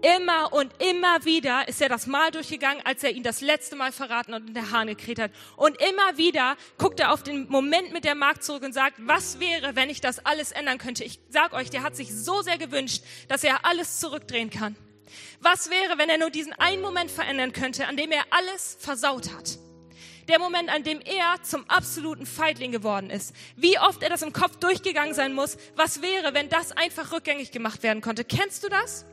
Immer 0.00 0.52
und 0.52 0.72
immer 0.82 1.24
wieder 1.26 1.68
ist 1.68 1.82
er 1.82 1.90
das 1.90 2.06
Mal 2.06 2.30
durchgegangen, 2.30 2.80
als 2.86 3.04
er 3.04 3.10
ihn 3.10 3.22
das 3.22 3.42
letzte 3.42 3.76
Mal 3.76 3.92
verraten 3.92 4.32
und 4.32 4.48
in 4.48 4.54
der 4.54 4.70
Hahn 4.70 4.86
gekräht 4.86 5.18
hat. 5.18 5.32
Und 5.56 5.76
immer 5.82 6.16
wieder 6.16 6.56
guckt 6.78 6.98
er 6.98 7.12
auf 7.12 7.22
den 7.22 7.46
Moment 7.48 7.92
mit 7.92 8.04
der 8.04 8.14
Magd 8.14 8.42
zurück 8.42 8.62
und 8.62 8.72
sagt, 8.72 8.94
was 9.00 9.38
wäre, 9.38 9.76
wenn 9.76 9.90
ich 9.90 10.00
das 10.00 10.24
alles 10.24 10.52
ändern 10.52 10.78
könnte? 10.78 11.04
Ich 11.04 11.20
sag 11.28 11.52
euch, 11.52 11.68
der 11.68 11.82
hat 11.82 11.94
sich 11.94 12.14
so 12.14 12.40
sehr 12.40 12.56
gewünscht, 12.56 13.02
dass 13.28 13.44
er 13.44 13.66
alles 13.66 13.98
zurückdrehen 14.00 14.48
kann. 14.48 14.76
Was 15.40 15.68
wäre, 15.68 15.98
wenn 15.98 16.08
er 16.08 16.18
nur 16.18 16.30
diesen 16.30 16.52
einen 16.54 16.80
Moment 16.80 17.10
verändern 17.10 17.52
könnte, 17.52 17.86
an 17.86 17.96
dem 17.96 18.12
er 18.12 18.24
alles 18.30 18.78
versaut 18.80 19.34
hat? 19.34 19.58
Der 20.28 20.38
Moment, 20.38 20.68
an 20.68 20.82
dem 20.82 21.00
er 21.00 21.42
zum 21.42 21.68
absoluten 21.68 22.26
Feigling 22.26 22.70
geworden 22.70 23.10
ist. 23.10 23.34
Wie 23.56 23.78
oft 23.78 24.02
er 24.02 24.10
das 24.10 24.22
im 24.22 24.32
Kopf 24.32 24.56
durchgegangen 24.56 25.14
sein 25.14 25.34
muss. 25.34 25.56
Was 25.74 26.02
wäre, 26.02 26.34
wenn 26.34 26.48
das 26.48 26.72
einfach 26.72 27.12
rückgängig 27.12 27.50
gemacht 27.50 27.82
werden 27.82 28.02
konnte? 28.02 28.24
Kennst 28.24 28.62
du 28.62 28.68
das? 28.68 29.06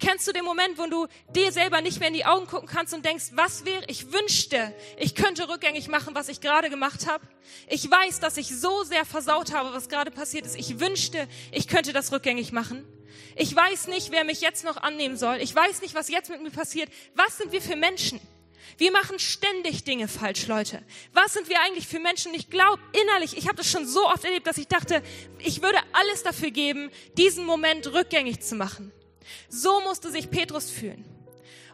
Kennst 0.00 0.26
du 0.26 0.32
den 0.32 0.44
Moment, 0.44 0.76
wo 0.76 0.86
du 0.86 1.06
dir 1.34 1.52
selber 1.52 1.80
nicht 1.80 2.00
mehr 2.00 2.08
in 2.08 2.14
die 2.14 2.26
Augen 2.26 2.46
gucken 2.46 2.68
kannst 2.68 2.92
und 2.92 3.04
denkst, 3.04 3.26
was 3.32 3.64
wäre, 3.64 3.84
ich 3.86 4.12
wünschte, 4.12 4.74
ich 4.98 5.14
könnte 5.14 5.48
rückgängig 5.48 5.88
machen, 5.88 6.14
was 6.14 6.28
ich 6.28 6.40
gerade 6.40 6.68
gemacht 6.68 7.08
habe? 7.08 7.24
Ich 7.68 7.88
weiß, 7.88 8.20
dass 8.20 8.36
ich 8.36 8.48
so 8.48 8.82
sehr 8.82 9.04
versaut 9.04 9.54
habe, 9.54 9.72
was 9.72 9.88
gerade 9.88 10.10
passiert 10.10 10.46
ist. 10.46 10.56
Ich 10.56 10.80
wünschte, 10.80 11.28
ich 11.52 11.68
könnte 11.68 11.92
das 11.92 12.12
rückgängig 12.12 12.52
machen. 12.52 12.84
Ich 13.36 13.54
weiß 13.54 13.86
nicht, 13.86 14.10
wer 14.10 14.24
mich 14.24 14.40
jetzt 14.40 14.64
noch 14.64 14.76
annehmen 14.76 15.16
soll. 15.16 15.36
Ich 15.36 15.54
weiß 15.54 15.80
nicht, 15.80 15.94
was 15.94 16.08
jetzt 16.08 16.28
mit 16.28 16.42
mir 16.42 16.50
passiert. 16.50 16.90
Was 17.14 17.38
sind 17.38 17.52
wir 17.52 17.62
für 17.62 17.76
Menschen? 17.76 18.20
Wir 18.78 18.92
machen 18.92 19.18
ständig 19.18 19.84
Dinge 19.84 20.08
falsch, 20.08 20.46
Leute. 20.46 20.82
Was 21.12 21.34
sind 21.34 21.48
wir 21.48 21.60
eigentlich 21.60 21.86
für 21.86 22.00
Menschen? 22.00 22.34
Ich 22.34 22.50
glaube 22.50 22.82
innerlich, 22.92 23.36
ich 23.36 23.46
habe 23.46 23.56
das 23.56 23.70
schon 23.70 23.86
so 23.86 24.06
oft 24.08 24.24
erlebt, 24.24 24.46
dass 24.46 24.58
ich 24.58 24.68
dachte, 24.68 25.02
ich 25.38 25.62
würde 25.62 25.78
alles 25.92 26.22
dafür 26.22 26.50
geben, 26.50 26.90
diesen 27.16 27.44
Moment 27.44 27.92
rückgängig 27.92 28.40
zu 28.40 28.54
machen. 28.54 28.92
So 29.48 29.80
musste 29.80 30.10
sich 30.10 30.30
Petrus 30.30 30.70
fühlen. 30.70 31.04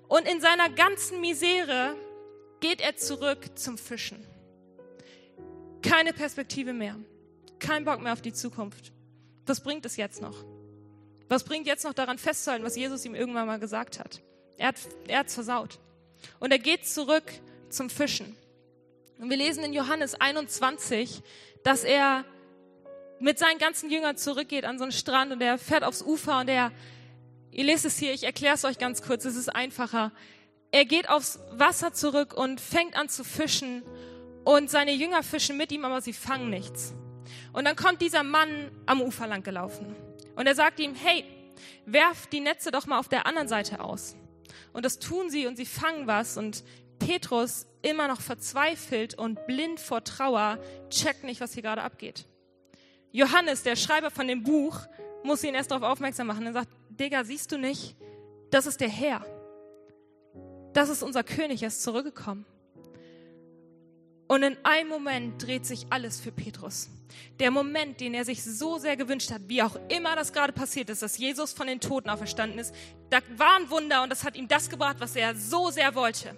Und 0.08 0.26
in 0.26 0.40
seiner 0.40 0.70
ganzen 0.70 1.20
Misere 1.20 1.96
geht 2.60 2.80
er 2.80 2.96
zurück 2.96 3.58
zum 3.58 3.78
Fischen. 3.78 4.26
Keine 5.82 6.12
Perspektive 6.12 6.72
mehr. 6.72 6.96
Kein 7.58 7.84
Bock 7.84 8.00
mehr 8.00 8.12
auf 8.12 8.22
die 8.22 8.32
Zukunft. 8.32 8.92
Was 9.46 9.62
bringt 9.62 9.86
es 9.86 9.96
jetzt 9.96 10.20
noch? 10.20 10.44
Was 11.28 11.44
bringt 11.44 11.66
jetzt 11.66 11.84
noch 11.84 11.94
daran 11.94 12.18
festzuhalten, 12.18 12.64
was 12.64 12.76
Jesus 12.76 13.04
ihm 13.04 13.14
irgendwann 13.14 13.46
mal 13.46 13.58
gesagt 13.58 13.98
hat? 13.98 14.20
Er 14.58 14.68
hat 14.68 14.76
hat's 15.08 15.34
versaut. 15.34 15.78
Und 16.38 16.52
er 16.52 16.58
geht 16.58 16.86
zurück 16.86 17.24
zum 17.68 17.90
Fischen. 17.90 18.36
Und 19.18 19.30
wir 19.30 19.36
lesen 19.36 19.64
in 19.64 19.72
Johannes 19.72 20.14
21, 20.14 21.22
dass 21.62 21.84
er 21.84 22.24
mit 23.18 23.38
seinen 23.38 23.58
ganzen 23.58 23.90
Jüngern 23.90 24.16
zurückgeht 24.16 24.64
an 24.64 24.78
so 24.78 24.84
einen 24.84 24.92
Strand 24.92 25.32
und 25.32 25.42
er 25.42 25.58
fährt 25.58 25.84
aufs 25.84 26.02
Ufer 26.02 26.40
und 26.40 26.48
er 26.48 26.72
Ihr 27.52 27.64
lest 27.64 27.84
es 27.84 27.98
hier, 27.98 28.12
ich 28.12 28.24
erkläre 28.24 28.54
es 28.54 28.64
euch 28.64 28.78
ganz 28.78 29.02
kurz, 29.02 29.24
es 29.24 29.36
ist 29.36 29.48
einfacher. 29.48 30.12
Er 30.70 30.84
geht 30.84 31.08
aufs 31.08 31.40
Wasser 31.50 31.92
zurück 31.92 32.32
und 32.34 32.60
fängt 32.60 32.96
an 32.96 33.08
zu 33.08 33.24
fischen 33.24 33.82
und 34.44 34.70
seine 34.70 34.92
Jünger 34.92 35.22
fischen 35.22 35.56
mit 35.56 35.72
ihm, 35.72 35.84
aber 35.84 36.00
sie 36.00 36.12
fangen 36.12 36.48
nichts. 36.48 36.94
Und 37.52 37.64
dann 37.64 37.74
kommt 37.74 38.00
dieser 38.02 38.22
Mann 38.22 38.70
am 38.86 39.02
Ufer 39.02 39.26
lang 39.26 39.42
gelaufen 39.42 39.96
und 40.36 40.46
er 40.46 40.54
sagt 40.54 40.78
ihm, 40.78 40.94
hey, 40.94 41.24
werf 41.86 42.28
die 42.28 42.40
Netze 42.40 42.70
doch 42.70 42.86
mal 42.86 42.98
auf 42.98 43.08
der 43.08 43.26
anderen 43.26 43.48
Seite 43.48 43.80
aus. 43.80 44.16
Und 44.72 44.84
das 44.84 44.98
tun 44.98 45.30
sie 45.30 45.46
und 45.46 45.56
sie 45.56 45.66
fangen 45.66 46.06
was 46.06 46.36
und 46.36 46.64
Petrus, 46.98 47.66
immer 47.82 48.08
noch 48.08 48.20
verzweifelt 48.20 49.14
und 49.14 49.46
blind 49.46 49.80
vor 49.80 50.04
Trauer, 50.04 50.58
checkt 50.90 51.24
nicht, 51.24 51.40
was 51.40 51.54
hier 51.54 51.62
gerade 51.62 51.82
abgeht. 51.82 52.26
Johannes, 53.10 53.62
der 53.62 53.74
Schreiber 53.74 54.10
von 54.10 54.28
dem 54.28 54.42
Buch, 54.42 54.78
muss 55.24 55.42
ihn 55.42 55.54
erst 55.54 55.70
darauf 55.70 55.82
aufmerksam 55.82 56.26
machen. 56.26 56.46
Er 56.46 56.52
sagt, 56.52 56.68
Digga, 56.90 57.24
siehst 57.24 57.52
du 57.52 57.58
nicht? 57.58 57.96
Das 58.50 58.66
ist 58.66 58.80
der 58.80 58.88
Herr. 58.88 59.24
Das 60.72 60.88
ist 60.88 61.02
unser 61.02 61.24
König, 61.24 61.62
er 61.62 61.68
ist 61.68 61.82
zurückgekommen. 61.82 62.46
Und 64.28 64.42
in 64.44 64.56
einem 64.62 64.88
Moment 64.88 65.44
dreht 65.44 65.66
sich 65.66 65.86
alles 65.90 66.20
für 66.20 66.30
Petrus. 66.30 66.88
Der 67.38 67.50
Moment, 67.50 68.00
den 68.00 68.14
er 68.14 68.24
sich 68.24 68.42
so 68.42 68.78
sehr 68.78 68.96
gewünscht 68.96 69.30
hat, 69.30 69.42
wie 69.46 69.62
auch 69.62 69.76
immer 69.88 70.16
das 70.16 70.32
gerade 70.32 70.52
passiert 70.52 70.90
ist, 70.90 71.02
dass 71.02 71.18
Jesus 71.18 71.52
von 71.52 71.66
den 71.66 71.80
Toten 71.80 72.10
auferstanden 72.10 72.58
ist, 72.58 72.74
da 73.10 73.18
war 73.36 73.56
ein 73.56 73.68
Wunder 73.70 74.02
und 74.04 74.10
das 74.10 74.22
hat 74.22 74.36
ihm 74.36 74.46
das 74.46 74.70
gebracht, 74.70 74.96
was 75.00 75.16
er 75.16 75.34
so 75.34 75.70
sehr 75.70 75.94
wollte. 75.96 76.36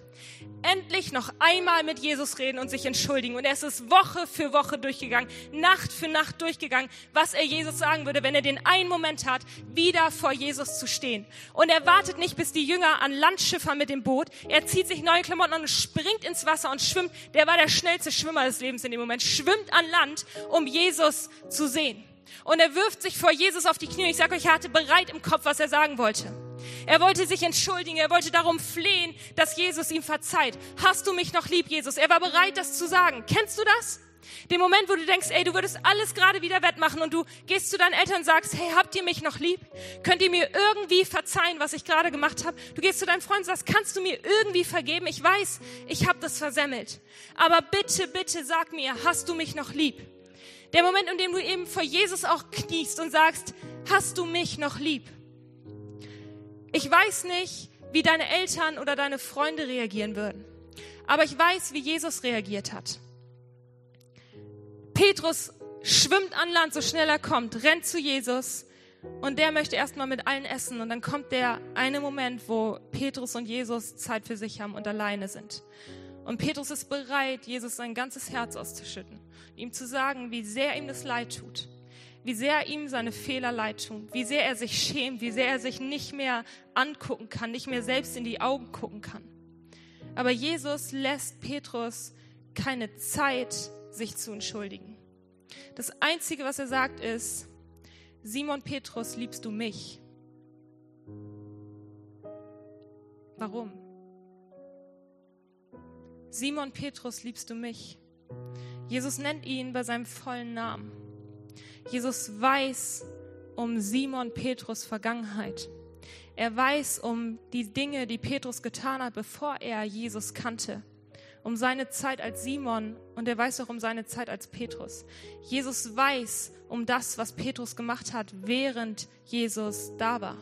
Endlich 0.63 1.11
noch 1.11 1.31
einmal 1.39 1.83
mit 1.83 1.99
Jesus 1.99 2.39
reden 2.39 2.57
und 2.57 2.69
sich 2.69 2.85
entschuldigen. 2.85 3.35
Und 3.35 3.45
er 3.45 3.51
ist 3.51 3.63
es 3.63 3.89
Woche 3.91 4.25
für 4.25 4.53
Woche 4.53 4.77
durchgegangen, 4.77 5.29
Nacht 5.51 5.91
für 5.91 6.07
Nacht 6.07 6.41
durchgegangen, 6.41 6.89
was 7.11 7.33
er 7.33 7.43
Jesus 7.43 7.77
sagen 7.77 8.05
würde, 8.05 8.23
wenn 8.23 8.33
er 8.33 8.41
den 8.41 8.65
einen 8.65 8.89
Moment 8.89 9.25
hat, 9.25 9.41
wieder 9.73 10.09
vor 10.09 10.31
Jesus 10.31 10.79
zu 10.79 10.87
stehen. 10.87 11.25
Und 11.51 11.69
er 11.69 11.85
wartet 11.85 12.17
nicht, 12.17 12.37
bis 12.37 12.53
die 12.53 12.65
Jünger 12.65 13.01
an 13.01 13.11
Land 13.11 13.41
schiffern 13.41 13.77
mit 13.77 13.89
dem 13.89 14.03
Boot. 14.03 14.29
Er 14.47 14.65
zieht 14.65 14.87
sich 14.87 15.03
neue 15.03 15.21
Klamotten 15.21 15.53
an 15.53 15.61
und 15.61 15.69
springt 15.69 16.23
ins 16.23 16.45
Wasser 16.45 16.71
und 16.71 16.81
schwimmt. 16.81 17.11
Der 17.33 17.45
war 17.45 17.57
der 17.57 17.67
schnellste 17.67 18.11
Schwimmer 18.11 18.45
des 18.45 18.61
Lebens 18.61 18.83
in 18.83 18.91
dem 18.91 19.01
Moment. 19.01 19.21
Schwimmt 19.21 19.71
an 19.71 19.85
Land, 19.91 20.25
um 20.49 20.62
Jesus 20.67 21.29
zu 21.49 21.67
sehen. 21.67 22.03
Und 22.43 22.59
er 22.59 22.75
wirft 22.75 23.01
sich 23.01 23.17
vor 23.17 23.31
Jesus 23.31 23.65
auf 23.65 23.77
die 23.77 23.87
Knie. 23.87 24.09
Ich 24.09 24.17
sage 24.17 24.35
euch, 24.35 24.45
er 24.45 24.53
hatte 24.53 24.69
bereit 24.69 25.09
im 25.09 25.21
Kopf, 25.21 25.45
was 25.45 25.59
er 25.59 25.69
sagen 25.69 25.97
wollte. 25.97 26.31
Er 26.85 26.99
wollte 26.99 27.25
sich 27.27 27.43
entschuldigen. 27.43 27.97
Er 27.97 28.09
wollte 28.09 28.31
darum 28.31 28.59
flehen, 28.59 29.15
dass 29.35 29.57
Jesus 29.57 29.91
ihm 29.91 30.03
verzeiht. 30.03 30.57
Hast 30.83 31.07
du 31.07 31.13
mich 31.13 31.33
noch 31.33 31.47
lieb, 31.47 31.67
Jesus? 31.67 31.97
Er 31.97 32.09
war 32.09 32.19
bereit, 32.19 32.57
das 32.57 32.77
zu 32.77 32.87
sagen. 32.87 33.23
Kennst 33.27 33.57
du 33.57 33.63
das? 33.77 33.99
Den 34.49 34.59
Moment, 34.59 34.87
wo 34.87 34.95
du 34.95 35.05
denkst, 35.05 35.27
ey, 35.31 35.43
du 35.43 35.53
würdest 35.53 35.79
alles 35.83 36.13
gerade 36.13 36.41
wieder 36.41 36.61
wettmachen 36.61 37.01
und 37.01 37.13
du 37.13 37.25
gehst 37.45 37.69
zu 37.69 37.77
deinen 37.77 37.93
Eltern 37.93 38.17
und 38.17 38.23
sagst, 38.23 38.53
hey, 38.53 38.71
habt 38.75 38.95
ihr 38.95 39.03
mich 39.03 39.21
noch 39.21 39.39
lieb? 39.39 39.59
Könnt 40.03 40.21
ihr 40.21 40.29
mir 40.29 40.49
irgendwie 40.53 41.03
verzeihen, 41.05 41.59
was 41.59 41.73
ich 41.73 41.83
gerade 41.83 42.09
gemacht 42.09 42.45
habe? 42.45 42.57
Du 42.73 42.81
gehst 42.81 42.99
zu 42.99 43.05
deinem 43.05 43.21
Freund 43.21 43.39
und 43.39 43.45
sagst, 43.45 43.65
kannst 43.65 43.95
du 43.95 44.01
mir 44.01 44.19
irgendwie 44.23 44.63
vergeben? 44.63 45.07
Ich 45.07 45.21
weiß, 45.21 45.59
ich 45.87 46.07
habe 46.07 46.19
das 46.19 46.37
versemmelt. 46.37 47.01
Aber 47.35 47.61
bitte, 47.61 48.07
bitte 48.07 48.45
sag 48.45 48.71
mir, 48.71 48.95
hast 49.03 49.27
du 49.27 49.35
mich 49.35 49.55
noch 49.55 49.73
lieb? 49.73 50.01
Der 50.73 50.83
Moment, 50.83 51.09
in 51.11 51.17
dem 51.17 51.31
du 51.31 51.37
eben 51.39 51.67
vor 51.67 51.83
Jesus 51.83 52.25
auch 52.25 52.49
kniest 52.51 52.99
und 52.99 53.11
sagst, 53.11 53.53
hast 53.89 54.17
du 54.17 54.25
mich 54.25 54.57
noch 54.57 54.79
lieb? 54.79 55.07
Ich 56.71 56.89
weiß 56.89 57.25
nicht, 57.25 57.69
wie 57.91 58.01
deine 58.01 58.27
Eltern 58.27 58.79
oder 58.79 58.95
deine 58.95 59.19
Freunde 59.19 59.67
reagieren 59.67 60.15
würden. 60.15 60.43
Aber 61.05 61.23
ich 61.23 61.37
weiß, 61.37 61.73
wie 61.73 61.79
Jesus 61.79 62.23
reagiert 62.23 62.73
hat. 62.73 62.99
Petrus 64.93 65.53
schwimmt 65.83 66.35
an 66.35 66.49
Land, 66.51 66.73
so 66.73 66.81
schnell 66.81 67.07
er 67.07 67.19
kommt, 67.19 67.63
rennt 67.63 67.85
zu 67.85 67.99
Jesus 67.99 68.65
Und 69.21 69.37
der 69.39 69.51
möchte 69.51 69.75
erstmal 69.75 70.07
mit 70.07 70.27
allen 70.27 70.45
essen. 70.45 70.81
Und 70.81 70.89
dann 70.89 71.01
kommt 71.01 71.31
der 71.31 71.59
eine 71.75 71.99
Moment, 71.99 72.47
wo 72.47 72.79
Petrus 72.91 73.35
und 73.35 73.45
Jesus 73.45 73.95
Zeit 73.97 74.25
für 74.25 74.37
sich 74.37 74.61
haben 74.61 74.75
und 74.75 74.87
alleine 74.87 75.27
sind. 75.27 75.63
Und 76.25 76.37
Petrus 76.37 76.71
ist 76.71 76.89
bereit, 76.89 77.45
Jesus 77.45 77.75
sein 77.75 77.93
ganzes 77.93 78.29
Herz 78.29 78.55
auszuschütten, 78.55 79.19
ihm 79.55 79.71
zu 79.71 79.87
sagen, 79.87 80.31
wie 80.31 80.43
sehr 80.43 80.75
ihm 80.75 80.87
das 80.87 81.03
leid 81.03 81.37
tut, 81.37 81.67
wie 82.23 82.33
sehr 82.33 82.67
ihm 82.67 82.87
seine 82.87 83.11
Fehler 83.11 83.51
leid 83.51 83.87
tun, 83.87 84.07
wie 84.11 84.23
sehr 84.23 84.45
er 84.45 84.55
sich 84.55 84.77
schämt, 84.81 85.21
wie 85.21 85.31
sehr 85.31 85.47
er 85.47 85.59
sich 85.59 85.79
nicht 85.79 86.13
mehr 86.13 86.43
angucken 86.73 87.29
kann, 87.29 87.51
nicht 87.51 87.67
mehr 87.67 87.83
selbst 87.83 88.15
in 88.17 88.23
die 88.23 88.41
Augen 88.41 88.71
gucken 88.71 89.01
kann. 89.01 89.23
Aber 90.15 90.31
Jesus 90.31 90.91
lässt 90.91 91.41
Petrus 91.41 92.13
keine 92.53 92.95
Zeit, 92.95 93.53
sich 93.91 94.15
zu 94.15 94.31
entschuldigen. 94.31 94.97
Das 95.75 95.91
Einzige, 96.01 96.43
was 96.43 96.59
er 96.59 96.67
sagt, 96.67 96.99
ist, 96.99 97.47
Simon 98.23 98.61
Petrus, 98.61 99.17
liebst 99.17 99.43
du 99.45 99.51
mich? 99.51 99.99
Warum? 103.37 103.71
Simon 106.29 106.71
Petrus, 106.71 107.23
liebst 107.23 107.49
du 107.49 107.55
mich? 107.55 107.99
Jesus 108.89 109.17
nennt 109.17 109.45
ihn 109.45 109.73
bei 109.73 109.83
seinem 109.83 110.05
vollen 110.05 110.53
Namen. 110.53 110.91
Jesus 111.89 112.39
weiß 112.39 113.05
um 113.55 113.79
Simon 113.79 114.33
Petrus 114.33 114.85
Vergangenheit. 114.85 115.69
Er 116.35 116.55
weiß 116.55 116.99
um 116.99 117.37
die 117.53 117.71
Dinge, 117.71 118.07
die 118.07 118.17
Petrus 118.17 118.61
getan 118.61 119.01
hat, 119.01 119.13
bevor 119.13 119.57
er 119.61 119.83
Jesus 119.83 120.33
kannte. 120.33 120.81
Um 121.43 121.55
seine 121.55 121.89
Zeit 121.89 122.21
als 122.21 122.43
Simon 122.43 122.95
und 123.15 123.27
er 123.27 123.37
weiß 123.37 123.61
auch 123.61 123.69
um 123.69 123.79
seine 123.79 124.05
Zeit 124.05 124.29
als 124.29 124.47
Petrus. 124.47 125.05
Jesus 125.41 125.95
weiß 125.95 126.53
um 126.69 126.85
das, 126.85 127.17
was 127.17 127.33
Petrus 127.33 127.75
gemacht 127.75 128.13
hat, 128.13 128.33
während 128.41 129.07
Jesus 129.25 129.91
da 129.97 130.21
war. 130.21 130.37